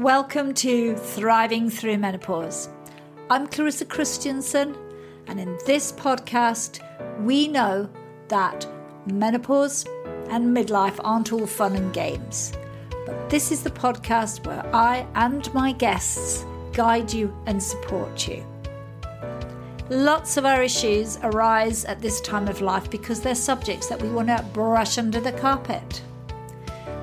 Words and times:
Welcome 0.00 0.54
to 0.54 0.96
Thriving 0.96 1.68
Through 1.68 1.98
Menopause. 1.98 2.70
I'm 3.28 3.46
Clarissa 3.46 3.84
Kristjansson, 3.84 4.74
and 5.26 5.38
in 5.38 5.58
this 5.66 5.92
podcast, 5.92 6.80
we 7.22 7.46
know 7.46 7.86
that 8.28 8.66
menopause 9.04 9.84
and 10.30 10.56
midlife 10.56 10.98
aren't 11.04 11.34
all 11.34 11.46
fun 11.46 11.76
and 11.76 11.92
games. 11.92 12.54
But 13.04 13.28
this 13.28 13.52
is 13.52 13.62
the 13.62 13.68
podcast 13.68 14.46
where 14.46 14.64
I 14.74 15.06
and 15.16 15.52
my 15.52 15.72
guests 15.72 16.46
guide 16.72 17.12
you 17.12 17.36
and 17.44 17.62
support 17.62 18.26
you. 18.26 18.42
Lots 19.90 20.38
of 20.38 20.46
our 20.46 20.62
issues 20.62 21.18
arise 21.22 21.84
at 21.84 22.00
this 22.00 22.22
time 22.22 22.48
of 22.48 22.62
life 22.62 22.90
because 22.90 23.20
they're 23.20 23.34
subjects 23.34 23.88
that 23.88 24.00
we 24.00 24.08
want 24.08 24.28
to 24.28 24.42
brush 24.54 24.96
under 24.96 25.20
the 25.20 25.32
carpet. 25.32 26.00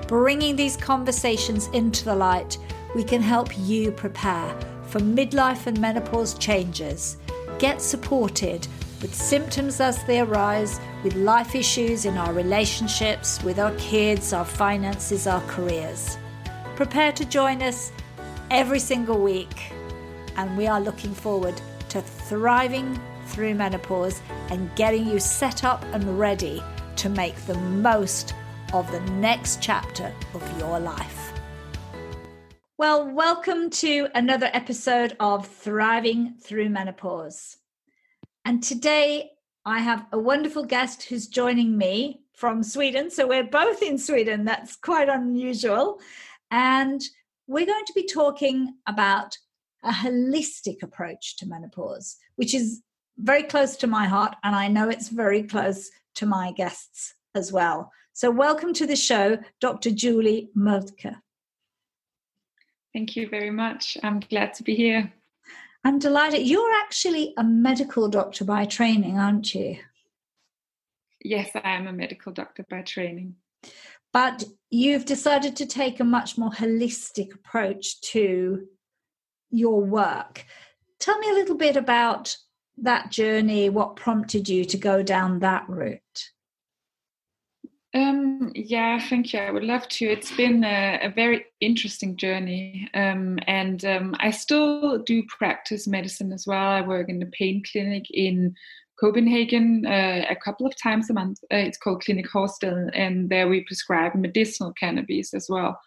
Bringing 0.07 0.55
these 0.55 0.75
conversations 0.75 1.67
into 1.73 2.03
the 2.03 2.15
light 2.15 2.57
we 2.97 3.03
can 3.03 3.21
help 3.21 3.55
you 3.59 3.91
prepare 3.91 4.59
for 4.87 4.99
midlife 4.99 5.67
and 5.67 5.79
menopause 5.79 6.33
changes. 6.39 7.17
Get 7.59 7.79
supported 7.79 8.67
with 9.03 9.13
symptoms 9.13 9.79
as 9.79 10.03
they 10.05 10.21
arise, 10.21 10.79
with 11.03 11.13
life 11.13 11.53
issues 11.53 12.05
in 12.05 12.17
our 12.17 12.33
relationships, 12.33 13.39
with 13.43 13.59
our 13.59 13.71
kids, 13.75 14.33
our 14.33 14.43
finances, 14.43 15.27
our 15.27 15.41
careers. 15.41 16.17
Prepare 16.75 17.11
to 17.11 17.25
join 17.25 17.61
us 17.61 17.91
every 18.49 18.79
single 18.79 19.21
week, 19.21 19.71
and 20.35 20.57
we 20.57 20.65
are 20.65 20.81
looking 20.81 21.13
forward 21.13 21.61
to 21.89 22.01
thriving 22.01 22.99
through 23.27 23.53
menopause 23.53 24.21
and 24.49 24.75
getting 24.75 25.05
you 25.05 25.19
set 25.19 25.63
up 25.63 25.83
and 25.93 26.17
ready 26.17 26.63
to 26.95 27.09
make 27.09 27.35
the 27.45 27.59
most 27.59 28.33
of 28.73 28.91
the 28.91 29.01
next 29.11 29.61
chapter 29.61 30.11
of 30.33 30.59
your 30.59 30.79
life. 30.79 31.26
Well, 32.79 33.09
welcome 33.11 33.71
to 33.71 34.07
another 34.13 34.51
episode 34.53 35.17
of 35.19 35.47
Thriving 35.47 36.35
Through 36.39 36.69
Menopause. 36.69 37.57
And 38.45 38.61
today 38.61 39.31
I 39.65 39.79
have 39.79 40.05
a 40.11 40.19
wonderful 40.19 40.63
guest 40.63 41.01
who's 41.01 41.25
joining 41.25 41.75
me 41.75 42.21
from 42.35 42.61
Sweden. 42.61 43.09
So 43.09 43.27
we're 43.27 43.49
both 43.49 43.81
in 43.81 43.97
Sweden. 43.97 44.45
That's 44.45 44.75
quite 44.75 45.09
unusual. 45.09 45.99
And 46.51 47.01
we're 47.47 47.65
going 47.65 47.85
to 47.85 47.93
be 47.95 48.05
talking 48.05 48.75
about 48.85 49.35
a 49.83 49.89
holistic 49.89 50.83
approach 50.83 51.37
to 51.37 51.47
menopause, 51.47 52.17
which 52.35 52.53
is 52.53 52.83
very 53.17 53.41
close 53.41 53.75
to 53.77 53.87
my 53.87 54.05
heart. 54.05 54.35
And 54.43 54.55
I 54.55 54.67
know 54.67 54.87
it's 54.87 55.09
very 55.09 55.41
close 55.41 55.89
to 56.13 56.27
my 56.27 56.51
guests 56.51 57.15
as 57.33 57.51
well. 57.51 57.91
So, 58.13 58.29
welcome 58.29 58.71
to 58.75 58.85
the 58.85 58.95
show, 58.95 59.39
Dr. 59.61 59.89
Julie 59.89 60.51
Moltke. 60.55 61.15
Thank 62.97 63.15
you 63.15 63.29
very 63.29 63.51
much. 63.51 63.95
I'm 64.01 64.21
glad 64.21 64.55
to 64.55 64.63
be 64.63 64.73
here. 64.73 65.13
I'm 65.85 65.99
delighted. 65.99 66.47
You're 66.47 66.73
actually 66.83 67.31
a 67.37 67.43
medical 67.43 68.09
doctor 68.09 68.43
by 68.43 68.65
training, 68.65 69.19
aren't 69.19 69.53
you? 69.53 69.77
Yes, 71.23 71.51
I 71.53 71.75
am 71.75 71.85
a 71.85 71.93
medical 71.93 72.31
doctor 72.31 72.65
by 72.67 72.81
training. 72.81 73.35
But 74.11 74.45
you've 74.71 75.05
decided 75.05 75.55
to 75.57 75.67
take 75.67 75.99
a 75.99 76.03
much 76.03 76.39
more 76.39 76.49
holistic 76.49 77.35
approach 77.35 78.01
to 78.13 78.65
your 79.51 79.79
work. 79.79 80.43
Tell 80.97 81.19
me 81.19 81.29
a 81.29 81.35
little 81.35 81.55
bit 81.55 81.77
about 81.77 82.35
that 82.79 83.11
journey, 83.11 83.69
what 83.69 83.95
prompted 83.95 84.49
you 84.49 84.65
to 84.65 84.77
go 84.79 85.03
down 85.03 85.37
that 85.41 85.69
route? 85.69 86.31
Um, 87.97 88.51
yeah, 88.53 88.99
thank 88.99 89.33
you. 89.33 89.39
I 89.39 89.49
would 89.49 89.63
love 89.63 89.87
to. 89.87 90.05
It's 90.05 90.35
been 90.35 90.63
a, 90.63 90.99
a 91.01 91.09
very 91.09 91.45
interesting 91.61 92.15
journey, 92.15 92.87
um, 92.93 93.39
and 93.47 93.83
um, 93.85 94.15
I 94.19 94.29
still 94.29 94.99
do 94.99 95.23
practice 95.39 95.87
medicine 95.87 96.31
as 96.31 96.45
well. 96.45 96.67
I 96.67 96.81
work 96.81 97.09
in 97.09 97.17
the 97.17 97.25
pain 97.25 97.63
clinic 97.71 98.05
in 98.11 98.53
Copenhagen 98.99 99.83
uh, 99.87 100.25
a 100.29 100.35
couple 100.35 100.67
of 100.67 100.79
times 100.79 101.09
a 101.09 101.13
month. 101.13 101.39
Uh, 101.51 101.57
it's 101.57 101.79
called 101.79 102.03
Clinic 102.03 102.29
Hostel, 102.29 102.87
and 102.93 103.31
there 103.31 103.47
we 103.47 103.61
prescribe 103.61 104.13
medicinal 104.13 104.73
cannabis 104.73 105.33
as 105.33 105.47
well. 105.49 105.79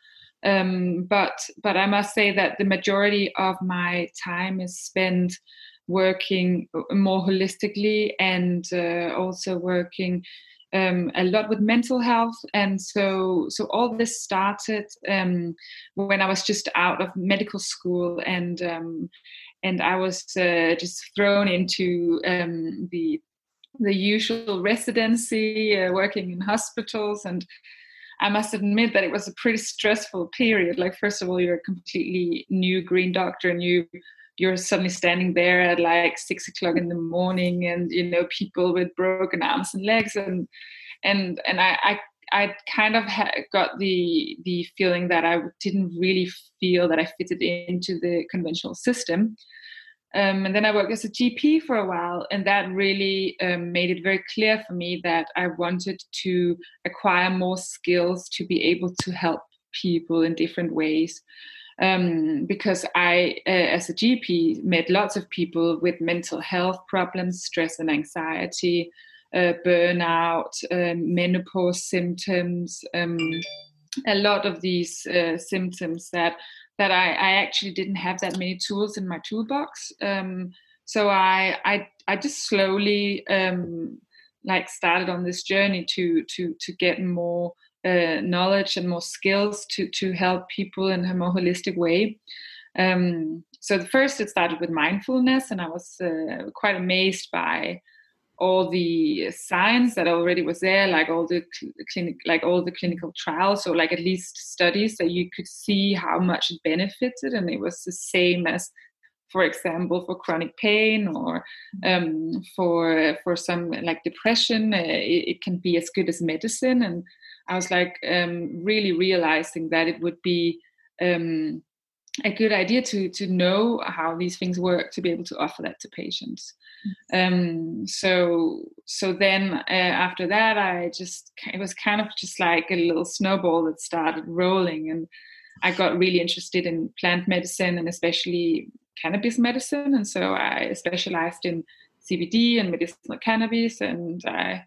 Um, 0.45 1.05
but 1.09 1.39
but 1.63 1.77
I 1.77 1.87
must 1.87 2.13
say 2.13 2.35
that 2.35 2.57
the 2.59 2.65
majority 2.65 3.33
of 3.37 3.55
my 3.63 4.09
time 4.25 4.61
is 4.61 4.81
spent 4.81 5.39
working 5.87 6.69
more 6.91 7.25
holistically 7.25 8.15
and 8.19 8.65
uh, 8.73 9.15
also 9.17 9.59
working 9.59 10.25
um, 10.73 11.11
a 11.15 11.25
lot 11.25 11.49
with 11.49 11.61
mental 11.61 12.01
health, 12.01 12.37
and 12.55 12.81
so 12.81 13.47
so 13.49 13.65
all 13.71 13.97
this 13.97 14.23
started 14.23 14.87
um, 15.09 15.55
when 15.95 16.21
I 16.21 16.27
was 16.27 16.45
just 16.45 16.69
out 16.75 17.03
of 17.03 17.11
medical 17.17 17.59
school, 17.59 18.21
and 18.25 18.63
um, 18.63 19.11
and 19.63 19.81
I 19.81 19.97
was 19.97 20.25
uh, 20.37 20.75
just 20.79 21.11
thrown 21.17 21.49
into 21.49 22.21
um, 22.25 22.89
the 22.93 23.21
the 23.81 23.95
usual 23.95 24.63
residency, 24.63 25.77
uh, 25.77 25.93
working 25.93 26.31
in 26.31 26.41
hospitals, 26.41 27.25
and 27.25 27.45
I 28.21 28.29
must 28.29 28.55
admit 28.55 28.93
that 28.93 29.05
it 29.05 29.11
was 29.11 29.27
a 29.27 29.35
pretty 29.35 29.59
stressful 29.59 30.29
period. 30.37 30.79
Like 30.79 30.97
first 30.99 31.23
of 31.23 31.29
all, 31.29 31.41
you're 31.41 31.57
a 31.57 31.61
completely 31.61 32.47
new 32.49 32.83
green 32.83 33.13
doctor, 33.13 33.51
and 33.51 33.63
you 33.63 33.87
you're 34.41 34.57
suddenly 34.57 34.89
standing 34.89 35.35
there 35.35 35.61
at 35.61 35.79
like 35.79 36.19
six 36.19 36.49
o'clock 36.49 36.77
in 36.77 36.89
the 36.89 36.95
morning 36.95 37.67
and 37.67 37.91
you 37.91 38.05
know 38.11 38.27
people 38.37 38.73
with 38.73 38.95
broken 38.97 39.43
arms 39.43 39.75
and 39.75 39.85
legs 39.85 40.17
and 40.17 40.49
and 41.05 41.41
and 41.47 41.61
i 41.61 41.79
i 41.83 42.01
I 42.33 42.55
kind 42.73 42.95
of 42.95 43.05
got 43.53 43.79
the 43.81 44.39
the 44.45 44.65
feeling 44.79 45.09
that 45.09 45.25
I 45.25 45.41
didn't 45.59 45.93
really 45.99 46.31
feel 46.61 46.89
that 46.89 47.01
I 47.01 47.09
fitted 47.19 47.43
into 47.43 47.99
the 47.99 48.25
conventional 48.31 48.77
system. 48.77 49.37
Um, 50.15 50.47
and 50.47 50.55
then 50.55 50.65
I 50.65 50.73
worked 50.73 50.93
as 50.93 51.05
a 51.05 51.11
GP 51.11 51.63
for 51.63 51.77
a 51.77 51.89
while, 51.89 52.29
and 52.31 52.47
that 52.47 52.71
really 52.71 53.37
um, 53.41 53.73
made 53.73 53.91
it 53.91 54.05
very 54.05 54.23
clear 54.33 54.63
for 54.65 54.75
me 54.75 55.01
that 55.03 55.27
I 55.35 55.49
wanted 55.49 56.01
to 56.23 56.57
acquire 56.85 57.31
more 57.31 57.57
skills 57.57 58.29
to 58.35 58.47
be 58.47 58.63
able 58.63 58.95
to 59.03 59.11
help 59.11 59.41
people 59.83 60.23
in 60.23 60.35
different 60.37 60.73
ways 60.73 61.21
um, 61.81 62.45
because 62.47 62.85
I, 62.95 63.37
uh, 63.47 63.51
as 63.51 63.89
a 63.89 63.95
GP, 63.95 64.63
met 64.65 64.91
lots 64.91 65.17
of 65.17 65.29
people 65.31 65.79
with 65.81 66.01
mental 66.01 66.41
health 66.41 66.79
problems, 66.89 67.45
stress 67.45 67.79
and 67.79 67.91
anxiety, 67.91 68.91
uh, 69.35 69.55
burnout, 69.65 70.53
um, 70.71 71.15
menopause 71.15 71.85
symptoms, 71.85 72.85
um, 72.95 73.19
a 74.07 74.15
lot 74.15 74.47
of 74.47 74.61
these 74.61 75.07
uh, 75.07 75.37
symptoms 75.39 76.11
that 76.13 76.37
that 76.79 76.91
I, 76.91 77.13
I, 77.13 77.31
actually 77.43 77.73
didn't 77.73 77.97
have 77.97 78.21
that 78.21 78.39
many 78.39 78.57
tools 78.57 78.97
in 78.97 79.07
my 79.07 79.19
toolbox. 79.29 79.93
Um, 80.01 80.53
so 80.85 81.09
I, 81.09 81.59
I 81.65 81.89
I 82.09 82.17
just 82.17 82.47
slowly 82.49 83.27
um, 83.29 83.99
like 84.45 84.69
started 84.69 85.09
on 85.09 85.25
this 85.25 85.43
journey 85.43 85.85
to 85.91 86.25
to 86.25 86.55
to 86.61 86.73
get 86.73 87.03
more 87.03 87.53
uh, 87.85 88.21
knowledge 88.23 88.77
and 88.77 88.89
more 88.89 89.03
skills 89.03 89.67
to 89.71 89.89
to 89.89 90.13
help 90.13 90.49
people 90.49 90.89
in 90.89 91.05
a 91.05 91.15
more 91.15 91.33
holistic 91.33 91.77
way. 91.77 92.19
Um, 92.79 93.45
so 93.61 93.79
the 93.79 93.87
first 93.87 94.21
it 94.21 94.31
started 94.31 94.61
with 94.61 94.71
mindfulness, 94.71 95.51
and 95.51 95.61
I 95.61 95.69
was 95.69 95.97
uh, 96.03 96.51
quite 96.55 96.77
amazed 96.77 97.29
by 97.33 97.81
all 98.39 98.71
the 98.71 99.31
science 99.33 99.95
that 99.95 100.09
already 100.09 100.41
was 100.41 100.61
there, 100.61 100.87
like 100.87 101.11
all 101.11 101.27
the 101.27 101.45
cl- 101.53 101.73
clinic, 101.93 102.17
like 102.27 102.43
all 102.43 102.65
the 102.65 102.73
clinical 102.73 103.13
trials, 103.17 103.67
or 103.67 103.77
like 103.77 103.93
at 103.93 104.01
least 104.01 104.37
studies 104.39 104.97
that 104.97 105.11
you 105.11 105.29
could 105.35 105.47
see 105.47 105.93
how 105.93 106.19
much 106.19 106.51
it 106.51 106.61
benefited, 106.65 107.35
and 107.35 107.51
it 107.51 107.61
was 107.61 107.83
the 107.83 107.93
same 107.93 108.47
as 108.47 108.71
for 109.31 109.45
example, 109.45 110.05
for 110.05 110.17
chronic 110.17 110.57
pain 110.57 111.09
or 111.09 111.45
um, 111.85 112.43
for 112.57 113.17
for 113.23 113.37
some 113.37 113.71
like 113.71 114.03
depression, 114.03 114.75
uh, 114.75 114.79
it, 114.79 115.29
it, 115.29 115.43
can 115.43 115.59
be 115.59 115.77
as 115.77 115.89
good 115.95 116.09
as 116.09 116.21
medicine. 116.21 116.83
And 116.83 117.05
I 117.49 117.57
was 117.57 117.71
like 117.71 117.99
um, 118.09 118.65
really 118.65 118.93
realizing 118.93 119.71
that 119.71 119.89
it 119.89 120.01
would 120.01 120.21
be 120.23 120.61
um, 121.01 121.63
a 122.25 122.33
good 122.33 122.53
idea 122.53 122.83
to 122.83 123.09
to 123.09 123.27
know 123.27 123.81
how 123.85 124.17
these 124.17 124.37
things 124.37 124.59
work 124.59 124.91
to 124.93 125.01
be 125.01 125.11
able 125.11 125.25
to 125.25 125.39
offer 125.39 125.63
that 125.63 125.81
to 125.81 125.89
patients. 125.89 126.55
Um, 127.13 127.87
so 127.87 128.63
so 128.85 129.13
then 129.13 129.55
uh, 129.69 129.73
after 129.73 130.27
that, 130.27 130.59
I 130.59 130.91
just 130.95 131.33
it 131.53 131.59
was 131.59 131.75
kind 131.75 132.01
of 132.01 132.09
just 132.17 132.41
like 132.41 132.67
a 132.71 132.87
little 132.87 133.05
snowball 133.05 133.65
that 133.65 133.81
started 133.81 134.25
rolling, 134.27 134.91
and 134.91 135.09
I 135.63 135.73
got 135.73 135.99
really 135.99 136.21
interested 136.21 136.67
in 136.67 136.93
plant 136.99 137.29
medicine 137.29 137.79
and 137.79 137.89
especially 137.89 138.69
cannabis 139.01 139.39
medicine, 139.39 139.95
and 139.95 140.07
so 140.07 140.35
I 140.35 140.73
specialized 140.75 141.45
in 141.45 141.65
CBD 142.11 142.59
and 142.59 142.71
medicinal 142.71 143.19
cannabis, 143.19 143.81
and 143.81 144.23
I 144.27 144.65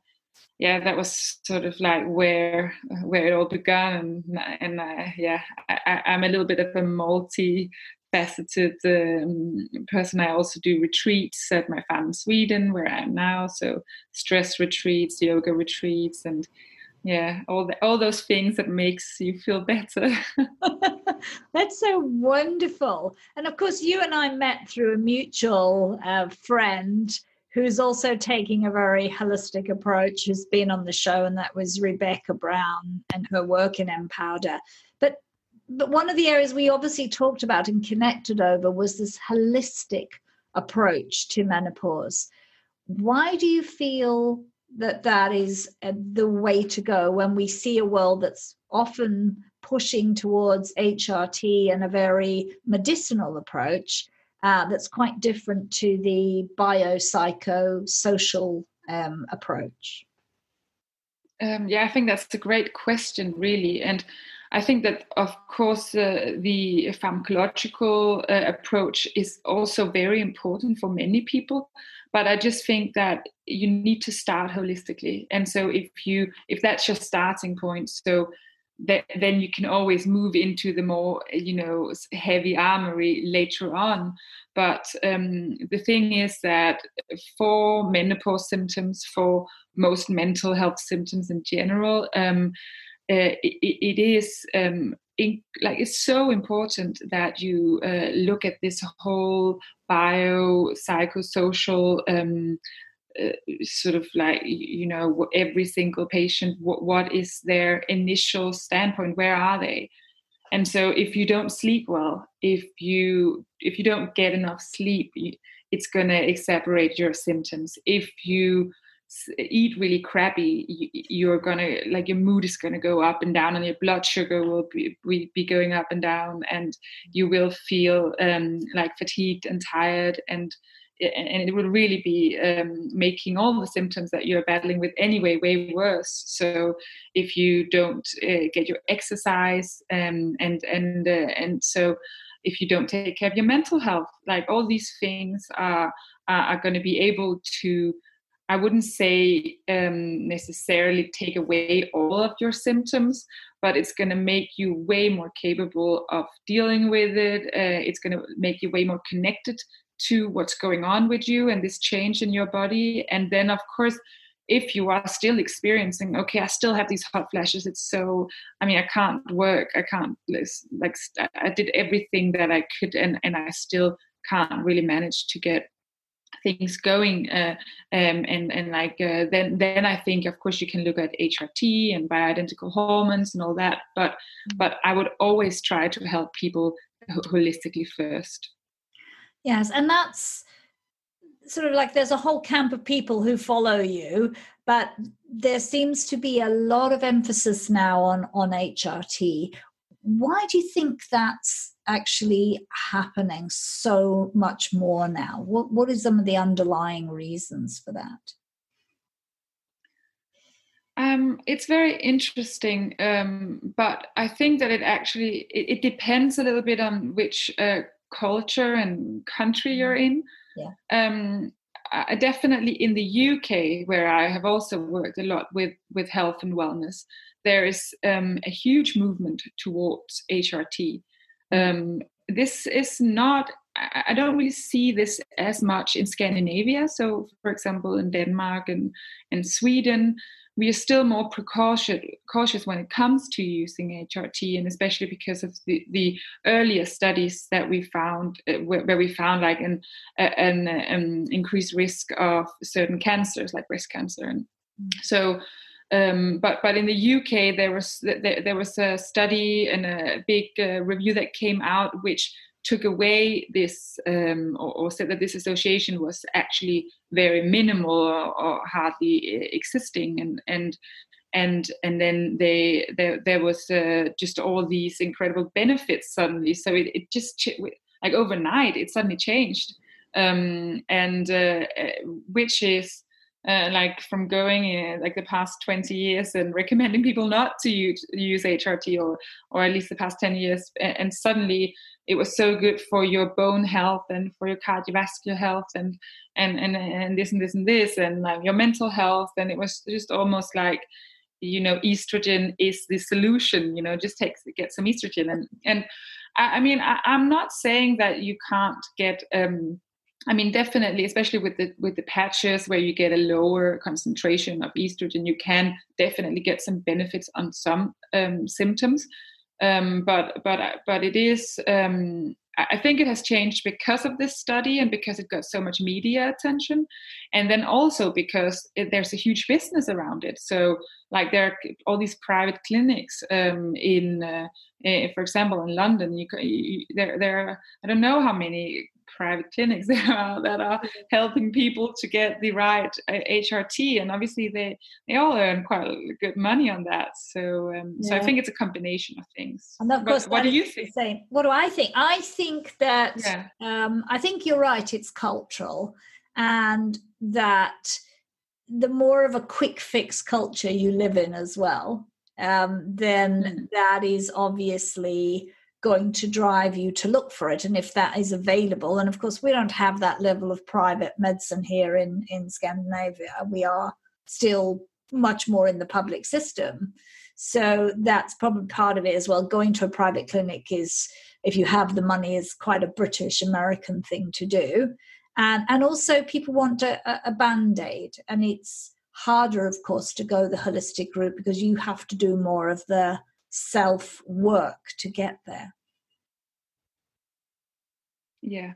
yeah, 0.59 0.79
that 0.79 0.95
was 0.95 1.39
sort 1.43 1.65
of 1.65 1.79
like 1.79 2.05
where 2.07 2.73
where 3.03 3.27
it 3.27 3.33
all 3.33 3.47
began, 3.47 3.95
and 3.95 4.39
and 4.59 4.81
yeah, 5.17 5.41
I, 5.69 6.01
am 6.05 6.23
a 6.23 6.29
little 6.29 6.45
bit 6.45 6.59
of 6.59 6.75
a 6.75 6.83
multi-faceted 6.83 8.75
um, 8.85 9.67
person. 9.87 10.19
I 10.19 10.31
also 10.31 10.59
do 10.61 10.81
retreats 10.81 11.51
at 11.51 11.69
my 11.69 11.83
farm 11.89 12.07
in 12.07 12.13
Sweden, 12.13 12.71
where 12.71 12.87
I 12.87 12.99
am 13.01 13.13
now. 13.13 13.47
So 13.47 13.83
stress 14.11 14.59
retreats, 14.59 15.21
yoga 15.21 15.53
retreats, 15.53 16.25
and 16.25 16.47
yeah 17.03 17.41
all 17.47 17.67
the, 17.67 17.75
all 17.83 17.97
those 17.97 18.21
things 18.21 18.55
that 18.55 18.69
makes 18.69 19.17
you 19.19 19.37
feel 19.39 19.61
better 19.61 20.09
that's 21.53 21.79
so 21.79 21.99
wonderful 21.99 23.15
and 23.35 23.45
of 23.45 23.57
course 23.57 23.81
you 23.81 24.01
and 24.01 24.13
i 24.13 24.33
met 24.33 24.69
through 24.69 24.93
a 24.93 24.97
mutual 24.97 25.99
uh, 26.05 26.27
friend 26.29 27.19
who's 27.53 27.79
also 27.79 28.15
taking 28.15 28.65
a 28.65 28.71
very 28.71 29.09
holistic 29.09 29.69
approach 29.69 30.25
who's 30.25 30.45
been 30.45 30.71
on 30.71 30.85
the 30.85 30.91
show 30.91 31.25
and 31.25 31.37
that 31.37 31.55
was 31.55 31.81
rebecca 31.81 32.33
brown 32.33 33.03
and 33.13 33.27
her 33.29 33.43
work 33.43 33.79
in 33.79 33.87
empowder 33.89 34.57
but 34.99 35.17
but 35.69 35.89
one 35.89 36.09
of 36.09 36.15
the 36.15 36.27
areas 36.27 36.53
we 36.53 36.69
obviously 36.69 37.07
talked 37.07 37.43
about 37.43 37.67
and 37.67 37.87
connected 37.87 38.41
over 38.41 38.69
was 38.69 38.97
this 38.97 39.17
holistic 39.29 40.07
approach 40.55 41.29
to 41.29 41.43
menopause. 41.43 42.29
Why 42.85 43.35
do 43.35 43.47
you 43.47 43.63
feel 43.63 44.43
that 44.77 45.03
that 45.03 45.33
is 45.33 45.69
uh, 45.81 45.93
the 46.13 46.27
way 46.27 46.63
to 46.63 46.81
go 46.81 47.11
when 47.11 47.35
we 47.35 47.47
see 47.47 47.77
a 47.77 47.85
world 47.85 48.21
that's 48.21 48.55
often 48.71 49.43
pushing 49.61 50.15
towards 50.15 50.73
HRT 50.77 51.71
and 51.71 51.83
a 51.83 51.87
very 51.87 52.55
medicinal 52.65 53.37
approach 53.37 54.07
uh, 54.43 54.69
that's 54.69 54.87
quite 54.87 55.19
different 55.19 55.71
to 55.71 55.97
the 56.03 56.47
biopsychosocial 56.57 58.63
um, 58.89 59.25
approach? 59.31 60.05
Um, 61.41 61.67
yeah, 61.67 61.83
I 61.83 61.89
think 61.89 62.07
that's 62.07 62.33
a 62.33 62.37
great 62.37 62.73
question, 62.73 63.33
really. 63.35 63.81
And 63.81 64.05
I 64.51 64.61
think 64.61 64.83
that, 64.83 65.05
of 65.17 65.35
course, 65.47 65.95
uh, 65.95 66.33
the 66.37 66.95
pharmacological 67.01 68.23
uh, 68.29 68.43
approach 68.47 69.07
is 69.15 69.39
also 69.45 69.89
very 69.89 70.21
important 70.21 70.77
for 70.77 70.89
many 70.89 71.21
people 71.21 71.71
but 72.13 72.27
i 72.27 72.37
just 72.37 72.65
think 72.65 72.93
that 72.93 73.27
you 73.45 73.69
need 73.69 74.01
to 74.01 74.11
start 74.11 74.49
holistically 74.49 75.27
and 75.31 75.49
so 75.49 75.67
if 75.67 76.05
you 76.05 76.31
if 76.47 76.61
that's 76.61 76.87
your 76.87 76.95
starting 76.95 77.57
point 77.57 77.89
so 77.89 78.31
that, 78.85 79.05
then 79.19 79.39
you 79.39 79.49
can 79.53 79.65
always 79.65 80.05
move 80.07 80.35
into 80.35 80.73
the 80.73 80.81
more 80.81 81.21
you 81.31 81.53
know 81.53 81.93
heavy 82.13 82.57
armory 82.57 83.23
later 83.25 83.75
on. 83.75 84.13
But 84.55 84.85
um, 85.03 85.57
the 85.71 85.79
thing 85.79 86.13
is 86.13 86.39
that 86.43 86.81
for 87.37 87.89
menopause 87.89 88.49
symptoms 88.49 89.03
for 89.13 89.45
most 89.75 90.09
mental 90.09 90.53
health 90.53 90.79
symptoms 90.79 91.31
in 91.31 91.41
general 91.43 92.07
um, 92.15 92.51
uh, 93.11 93.35
it, 93.43 93.57
it 93.61 93.99
is 93.99 94.45
um, 94.53 94.95
in, 95.17 95.41
like 95.61 95.79
it's 95.79 96.05
so 96.05 96.31
important 96.31 96.99
that 97.11 97.39
you 97.41 97.79
uh, 97.83 98.09
look 98.15 98.45
at 98.45 98.57
this 98.61 98.81
whole 98.99 99.59
bio 99.87 100.69
psychosocial 100.73 102.01
um, 102.07 102.57
uh, 103.21 103.33
sort 103.61 103.95
of 103.95 104.07
like 104.15 104.41
you 104.45 104.87
know 104.87 105.27
every 105.33 105.65
single 105.65 106.05
patient 106.05 106.57
what, 106.59 106.83
what 106.83 107.11
is 107.13 107.41
their 107.43 107.79
initial 107.89 108.53
standpoint? 108.53 109.17
Where 109.17 109.35
are 109.35 109.59
they? 109.59 109.89
And 110.51 110.67
so 110.67 110.89
if 110.89 111.15
you 111.15 111.25
don't 111.25 111.49
sleep 111.49 111.85
well 111.87 112.27
if 112.43 112.63
you 112.79 113.45
if 113.59 113.77
you 113.77 113.83
don't 113.83 114.13
get 114.13 114.33
enough 114.33 114.61
sleep 114.61 115.11
it's 115.71 115.87
going 115.87 116.09
to 116.09 116.27
exacerbate 116.27 116.99
your 116.99 117.13
symptoms. 117.13 117.79
If 117.87 118.11
you 118.23 118.71
eat 119.37 119.77
really 119.79 119.99
crappy 119.99 120.91
you're 121.09 121.37
gonna 121.37 121.77
like 121.91 122.07
your 122.07 122.17
mood 122.17 122.43
is 122.43 122.57
gonna 122.57 122.79
go 122.79 123.03
up 123.03 123.21
and 123.21 123.31
down 123.31 123.55
and 123.55 123.63
your 123.63 123.75
blood 123.79 124.03
sugar 124.03 124.43
will 124.43 124.67
be, 124.71 124.97
be 125.35 125.45
going 125.45 125.71
up 125.71 125.85
and 125.91 126.01
down 126.01 126.41
and 126.49 126.75
you 127.11 127.29
will 127.29 127.51
feel 127.51 128.13
um, 128.19 128.59
like 128.73 128.97
fatigued 128.97 129.45
and 129.45 129.61
tired 129.63 130.19
and 130.29 130.55
and 131.15 131.49
it 131.49 131.53
will 131.53 131.69
really 131.69 132.01
be 132.03 132.39
um, 132.39 132.89
making 132.93 133.37
all 133.37 133.59
the 133.59 133.67
symptoms 133.67 134.11
that 134.11 134.25
you're 134.25 134.43
battling 134.43 134.79
with 134.79 134.91
anyway 134.97 135.37
way 135.41 135.71
worse. 135.73 136.23
So 136.27 136.75
if 137.15 137.35
you 137.35 137.69
don't 137.69 138.07
uh, 138.23 138.49
get 138.53 138.67
your 138.67 138.79
exercise 138.89 139.81
um, 139.91 140.35
and 140.39 140.63
and 140.63 141.07
uh, 141.07 141.31
and 141.37 141.63
so 141.63 141.95
if 142.43 142.59
you 142.59 142.67
don't 142.67 142.89
take 142.89 143.17
care 143.17 143.29
of 143.29 143.37
your 143.37 143.45
mental 143.45 143.79
health, 143.79 144.09
like 144.27 144.45
all 144.49 144.67
these 144.67 144.93
things 144.99 145.45
are 145.55 145.93
are, 146.27 146.41
are 146.41 146.61
going 146.61 146.75
to 146.75 146.81
be 146.81 146.99
able 146.99 147.41
to 147.61 147.93
I 148.49 148.57
wouldn't 148.57 148.83
say 148.83 149.57
um, 149.69 150.27
necessarily 150.27 151.09
take 151.17 151.37
away 151.37 151.89
all 151.93 152.21
of 152.21 152.33
your 152.41 152.51
symptoms, 152.51 153.25
but 153.61 153.77
it's 153.77 153.93
going 153.93 154.09
to 154.09 154.15
make 154.15 154.49
you 154.57 154.75
way 154.75 155.07
more 155.07 155.31
capable 155.41 156.05
of 156.09 156.25
dealing 156.45 156.89
with 156.89 157.17
it. 157.17 157.45
Uh, 157.47 157.81
it's 157.87 157.99
going 157.99 158.11
to 158.11 158.23
make 158.37 158.61
you 158.61 158.69
way 158.69 158.83
more 158.83 159.01
connected 159.09 159.59
to 160.07 160.29
what's 160.29 160.55
going 160.55 160.83
on 160.83 161.07
with 161.07 161.27
you 161.27 161.49
and 161.49 161.63
this 161.63 161.79
change 161.79 162.21
in 162.21 162.33
your 162.33 162.47
body. 162.47 163.05
And 163.09 163.29
then, 163.31 163.49
of 163.49 163.59
course, 163.75 163.97
if 164.47 164.75
you 164.75 164.89
are 164.89 165.07
still 165.07 165.39
experiencing, 165.39 166.15
okay, 166.17 166.39
I 166.39 166.47
still 166.47 166.73
have 166.73 166.89
these 166.89 167.03
hot 167.03 167.27
flashes. 167.31 167.65
It's 167.65 167.89
so, 167.89 168.27
I 168.61 168.65
mean, 168.65 168.77
I 168.77 168.87
can't 168.93 169.23
work. 169.31 169.69
I 169.75 169.83
can't, 169.83 170.17
like, 170.27 170.95
I 171.35 171.49
did 171.49 171.69
everything 171.73 172.33
that 172.33 172.51
I 172.51 172.65
could, 172.79 172.95
and, 172.95 173.19
and 173.23 173.35
I 173.35 173.49
still 173.51 173.97
can't 174.29 174.63
really 174.63 174.81
manage 174.81 175.27
to 175.27 175.39
get 175.39 175.69
things 176.41 176.77
going 176.77 177.29
uh, 177.29 177.55
um, 177.93 178.25
and 178.27 178.51
and 178.51 178.71
like 178.71 178.95
uh, 178.99 179.25
then 179.31 179.57
then 179.57 179.85
I 179.85 180.01
think 180.01 180.25
of 180.25 180.39
course 180.39 180.59
you 180.59 180.67
can 180.67 180.83
look 180.83 180.97
at 180.97 181.15
HRT 181.19 181.95
and 181.95 182.09
bioidentical 182.09 182.71
hormones 182.71 183.35
and 183.35 183.43
all 183.43 183.53
that 183.55 183.79
but 183.95 184.11
mm-hmm. 184.11 184.57
but 184.57 184.77
I 184.83 184.93
would 184.93 185.09
always 185.19 185.61
try 185.61 185.87
to 185.87 186.07
help 186.07 186.33
people 186.33 186.73
holistically 187.09 187.87
first 187.87 188.49
yes 189.43 189.71
and 189.71 189.89
that's 189.89 190.43
sort 191.45 191.67
of 191.67 191.73
like 191.73 191.93
there's 191.93 192.11
a 192.11 192.17
whole 192.17 192.39
camp 192.39 192.71
of 192.73 192.83
people 192.83 193.21
who 193.21 193.37
follow 193.37 193.79
you 193.79 194.33
but 194.65 194.93
there 195.29 195.59
seems 195.59 196.05
to 196.05 196.15
be 196.15 196.39
a 196.39 196.49
lot 196.49 196.91
of 196.91 197.03
emphasis 197.03 197.69
now 197.69 198.01
on 198.01 198.27
on 198.33 198.51
HRT 198.51 199.51
why 200.03 200.45
do 200.51 200.57
you 200.57 200.67
think 200.67 201.01
that's 201.09 201.75
actually 201.87 202.67
happening 202.91 203.49
so 203.49 204.31
much 204.33 204.73
more 204.73 205.07
now? 205.07 205.41
What 205.45 205.71
what 205.71 205.89
are 205.89 205.95
some 205.95 206.19
of 206.19 206.25
the 206.25 206.37
underlying 206.37 207.09
reasons 207.09 207.81
for 207.83 207.93
that? 207.93 208.33
Um, 210.95 211.39
it's 211.47 211.65
very 211.65 211.99
interesting, 211.99 212.93
um, 212.99 213.73
but 213.75 214.07
I 214.15 214.27
think 214.27 214.59
that 214.59 214.69
it 214.69 214.81
actually 214.81 215.47
it, 215.49 215.77
it 215.77 215.81
depends 215.81 216.37
a 216.37 216.43
little 216.43 216.61
bit 216.61 216.79
on 216.79 217.15
which 217.15 217.49
uh, 217.57 217.81
culture 218.13 218.73
and 218.73 219.25
country 219.25 219.73
you're 219.73 219.95
mm-hmm. 219.95 220.03
in. 220.05 220.23
Yeah. 220.55 221.05
Um, 221.07 221.51
I 221.91 222.15
definitely 222.15 222.71
in 222.71 222.95
the 222.95 223.29
UK, 223.31 223.87
where 223.87 224.07
I 224.07 224.27
have 224.27 224.45
also 224.45 224.79
worked 224.79 225.19
a 225.19 225.23
lot 225.23 225.47
with 225.53 225.73
with 225.93 226.09
health 226.09 226.41
and 226.41 226.53
wellness, 226.53 227.05
there 227.43 227.65
is 227.65 227.93
um, 228.05 228.39
a 228.45 228.49
huge 228.49 228.95
movement 228.95 229.41
towards 229.57 230.23
HRT. 230.31 231.01
Um, 231.51 232.01
this 232.29 232.65
is 232.67 232.99
not, 233.01 233.51
I 233.75 234.13
don't 234.15 234.37
really 234.37 234.49
see 234.51 234.91
this 234.91 235.19
as 235.37 235.61
much 235.61 235.95
in 235.95 236.05
Scandinavia. 236.05 236.87
So, 236.87 237.27
for 237.41 237.51
example, 237.51 237.97
in 237.97 238.11
Denmark 238.11 238.69
and, 238.69 238.91
and 239.31 239.45
Sweden, 239.45 240.15
we 240.55 240.69
are 240.69 240.73
still 240.73 241.03
more 241.03 241.29
precautious 241.29 242.03
cautious 242.31 242.67
when 242.67 242.77
it 242.77 242.89
comes 242.89 243.27
to 243.29 243.43
using 243.43 244.07
HRT, 244.07 244.57
and 244.57 244.67
especially 244.67 245.07
because 245.07 245.43
of 245.43 245.57
the, 245.65 245.85
the 245.91 246.19
earlier 246.45 246.85
studies 246.85 247.47
that 247.51 247.69
we 247.69 247.81
found, 247.81 248.41
uh, 248.47 248.53
where, 248.59 248.83
where, 248.83 248.97
we 248.97 249.11
found 249.11 249.41
like 249.41 249.59
an, 249.59 249.81
an, 250.17 250.67
an 250.67 251.27
increased 251.31 251.73
risk 251.73 252.09
of 252.17 252.47
certain 252.63 252.99
cancers, 252.99 253.53
like 253.53 253.67
breast 253.67 253.89
cancer. 253.89 254.25
And 254.25 254.45
mm. 254.81 254.93
so, 255.01 255.39
um, 255.91 256.39
but 256.39 256.59
but 256.61 256.77
in 256.77 256.85
the 256.85 257.15
UK 257.15 257.55
there 257.55 257.71
was 257.71 257.99
there, 258.01 258.41
there 258.43 258.55
was 258.55 258.77
a 258.77 258.97
study 258.97 259.69
and 259.69 259.85
a 259.85 260.23
big 260.27 260.45
uh, 260.59 260.81
review 260.83 261.13
that 261.13 261.33
came 261.33 261.61
out 261.61 262.03
which 262.03 262.33
took 262.63 262.83
away 262.83 263.47
this 263.53 263.99
um, 264.07 264.55
or, 264.59 264.73
or, 264.73 264.91
said 264.91 265.09
that 265.09 265.19
this 265.19 265.35
association 265.35 265.99
was 265.99 266.25
actually 266.33 266.87
very 267.11 267.41
minimal 267.41 267.91
or, 267.91 268.41
or 268.41 268.65
hardly 268.65 269.37
uh, 269.41 269.47
existing. 269.51 270.21
And 270.21 270.41
and 270.47 270.77
and 271.33 271.67
and 271.83 271.99
then 271.99 272.37
they 272.39 272.87
there, 272.97 273.19
there 273.25 273.43
was 273.43 273.69
uh, 273.69 274.09
just 274.17 274.39
all 274.39 274.65
these 274.65 274.99
incredible 274.99 275.51
benefits 275.55 276.13
suddenly. 276.13 276.53
So 276.53 276.73
it, 276.73 276.91
it 276.95 277.11
just 277.11 277.49
like 278.01 278.13
overnight 278.13 278.77
it 278.77 278.91
suddenly 278.91 279.17
changed. 279.17 279.75
Um, 280.15 280.83
and 280.89 281.29
uh, 281.31 281.65
uh 281.75 281.89
which 282.31 282.61
is 282.61 283.02
uh, 283.47 283.69
like 283.71 284.01
from 284.01 284.27
going 284.27 284.63
in 284.63 285.01
like 285.01 285.15
the 285.15 285.21
past 285.23 285.61
20 285.65 285.93
years 285.93 286.33
and 286.33 286.55
recommending 286.55 287.03
people 287.03 287.27
not 287.27 287.53
to 287.59 287.69
use, 287.69 288.05
use 288.13 288.43
HRT 288.43 288.99
or 288.99 289.17
or 289.51 289.63
at 289.63 289.71
least 289.73 289.89
the 289.89 289.95
past 289.95 290.17
10 290.19 290.35
years 290.35 290.71
and, 290.79 291.13
suddenly 291.13 291.75
it 292.07 292.15
was 292.15 292.35
so 292.35 292.55
good 292.55 292.81
for 292.89 293.03
your 293.03 293.27
bone 293.35 293.63
health 293.63 294.03
and 294.09 294.31
for 294.37 294.47
your 294.47 294.57
cardiovascular 294.57 295.37
health 295.37 295.67
and 295.75 295.97
and 296.35 296.59
and, 296.59 296.75
and 296.75 297.17
this 297.17 297.31
and 297.31 297.41
this 297.41 297.53
and 297.53 297.67
this 297.67 297.97
and 297.97 298.21
like 298.21 298.43
your 298.43 298.53
mental 298.53 298.89
health. 298.89 299.29
And 299.37 299.51
it 299.51 299.57
was 299.57 299.81
just 299.87 300.11
almost 300.11 300.55
like 300.55 300.81
you 301.39 301.59
know 301.59 301.79
estrogen 301.79 302.53
is 302.57 302.85
the 302.87 302.97
solution 302.97 303.75
you 303.75 303.83
know 303.83 303.97
just 303.97 304.17
take 304.17 304.35
get 304.57 304.73
some 304.73 304.85
estrogen. 304.85 305.31
And 305.31 305.47
and 305.65 305.85
I, 306.37 306.57
I 306.57 306.59
mean 306.59 306.79
I, 306.79 306.99
am 307.05 307.29
not 307.29 307.51
saying 307.51 307.97
that 307.97 308.19
you 308.19 308.37
can't 308.49 308.85
get 308.97 309.23
um 309.33 309.79
I 310.27 310.33
mean, 310.33 310.51
definitely, 310.51 311.05
especially 311.05 311.39
with 311.39 311.57
the 311.57 311.73
with 311.79 311.95
the 311.95 312.03
patches 312.03 312.67
where 312.67 312.79
you 312.79 312.93
get 312.93 313.11
a 313.11 313.17
lower 313.17 313.77
concentration 313.77 314.63
of 314.63 314.71
estrogen, 314.77 315.25
you 315.25 315.35
can 315.35 315.75
definitely 315.97 316.39
get 316.39 316.61
some 316.61 316.79
benefits 316.79 317.29
on 317.35 317.51
some 317.51 317.93
um, 318.13 318.47
symptoms. 318.47 319.05
Um, 319.61 320.03
but 320.05 320.41
but 320.43 320.59
but 320.85 321.03
it 321.03 321.15
is 321.15 321.59
um, 321.67 322.35
I 322.57 322.77
think 322.77 322.99
it 322.99 323.07
has 323.07 323.23
changed 323.23 323.63
because 323.63 324.05
of 324.05 324.17
this 324.17 324.37
study 324.39 324.77
and 324.77 324.91
because 324.91 325.17
it 325.17 325.29
got 325.29 325.43
so 325.43 325.59
much 325.59 325.81
media 325.81 326.29
attention, 326.29 326.85
and 327.33 327.49
then 327.49 327.63
also 327.63 328.11
because 328.13 328.69
it, 328.75 328.91
there's 328.91 329.11
a 329.11 329.17
huge 329.17 329.47
business 329.47 329.89
around 329.89 330.23
it. 330.23 330.39
So, 330.39 330.77
like 331.09 331.31
there 331.31 331.47
are 331.47 331.57
all 331.87 331.97
these 331.97 332.15
private 332.21 332.59
clinics 332.67 333.23
um, 333.31 333.75
in, 333.75 334.23
uh, 334.23 334.47
eh, 334.85 335.07
for 335.15 335.21
example, 335.21 335.63
in 335.63 335.75
London. 335.75 336.15
You, 336.15 336.27
you, 336.39 336.85
there, 336.95 337.17
there 337.17 337.39
are 337.39 337.59
I 337.83 337.87
don't 337.87 338.01
know 338.01 338.21
how 338.21 338.33
many 338.33 338.87
private 339.15 339.45
clinics 339.53 339.87
are 340.09 340.41
that 340.41 340.59
are 340.61 340.81
helping 341.11 341.51
people 341.51 341.93
to 341.97 342.07
get 342.07 342.39
the 342.41 342.51
right 342.51 342.95
HRT, 343.09 343.97
uh, 343.97 344.01
and 344.01 344.11
obviously 344.11 344.49
they 344.49 344.77
they 345.07 345.15
all 345.15 345.37
earn 345.37 345.63
quite 345.63 345.95
good 346.19 346.35
money 346.35 346.69
on 346.69 346.83
that. 346.85 347.09
So 347.17 347.73
um, 347.75 347.97
yeah. 347.99 348.09
so 348.09 348.15
I 348.17 348.19
think 348.19 348.39
it's 348.39 348.49
a 348.49 348.53
combination 348.53 349.17
of 349.19 349.25
things. 349.35 349.75
And 349.79 349.91
of 349.91 350.05
course, 350.05 350.27
what 350.27 350.43
do 350.43 350.49
you 350.49 350.65
think? 350.65 350.93
Same. 350.93 351.21
What 351.29 351.43
do 351.43 351.49
I 351.49 351.69
think? 351.69 351.91
I 351.95 352.21
think 352.21 352.75
that 352.79 353.15
yeah. 353.17 353.47
um, 353.61 354.03
I 354.09 354.17
think 354.17 354.45
you're 354.45 354.59
right. 354.59 354.93
It's 354.93 355.09
cultural, 355.09 355.95
and 356.35 356.97
that 357.21 357.99
the 358.69 358.89
more 358.89 359.25
of 359.25 359.35
a 359.35 359.41
quick 359.41 359.79
fix 359.79 360.21
culture 360.21 360.71
you 360.71 360.91
live 360.91 361.17
in 361.17 361.33
as 361.33 361.57
well, 361.57 362.07
um, 362.39 362.83
then 362.87 363.43
mm. 363.43 363.69
that 363.71 364.03
is 364.03 364.31
obviously 364.33 365.51
going 365.83 366.13
to 366.13 366.27
drive 366.27 366.77
you 366.77 366.91
to 366.91 367.09
look 367.09 367.31
for 367.31 367.49
it 367.49 367.65
and 367.65 367.77
if 367.77 367.93
that 367.93 368.17
is 368.17 368.31
available. 368.31 368.99
And 368.99 369.09
of 369.09 369.19
course 369.19 369.43
we 369.43 369.51
don't 369.51 369.71
have 369.71 369.99
that 369.99 370.21
level 370.21 370.51
of 370.51 370.65
private 370.65 371.13
medicine 371.19 371.63
here 371.63 371.97
in 371.97 372.25
in 372.29 372.49
scandinavia. 372.49 373.33
We 373.51 373.65
are 373.65 373.93
still 374.25 374.79
much 375.11 375.47
more 375.47 375.67
in 375.67 375.79
the 375.79 375.85
public 375.85 376.25
system. 376.25 376.93
So 377.35 377.91
that's 377.99 378.35
probably 378.35 378.67
part 378.67 378.97
of 378.97 379.05
it 379.05 379.15
as 379.15 379.27
well. 379.27 379.43
Going 379.43 379.73
to 379.73 379.85
a 379.85 379.89
private 379.89 380.29
clinic 380.29 380.71
is 380.71 381.09
if 381.43 381.57
you 381.57 381.65
have 381.65 381.93
the 381.93 382.01
money 382.01 382.37
is 382.37 382.53
quite 382.53 382.83
a 382.83 382.95
british 383.01 383.41
american 383.41 384.01
thing 384.03 384.31
to 384.35 384.45
do. 384.45 384.93
And 385.35 385.63
and 385.67 385.83
also 385.83 386.23
people 386.23 386.53
want 386.53 386.81
a, 386.81 387.21
a 387.25 387.31
band-aid 387.31 388.13
and 388.29 388.43
it's 388.43 388.93
harder 389.11 389.67
of 389.67 389.77
course 389.85 390.13
to 390.13 390.23
go 390.23 390.47
the 390.47 390.57
holistic 390.65 391.09
route 391.15 391.35
because 391.37 391.61
you 391.61 391.75
have 391.75 392.07
to 392.07 392.15
do 392.15 392.35
more 392.37 392.69
of 392.69 392.83
the 392.87 393.19
self 393.53 394.19
work 394.25 394.79
to 394.97 395.09
get 395.09 395.37
there. 395.45 395.75
Yeah, 398.41 398.73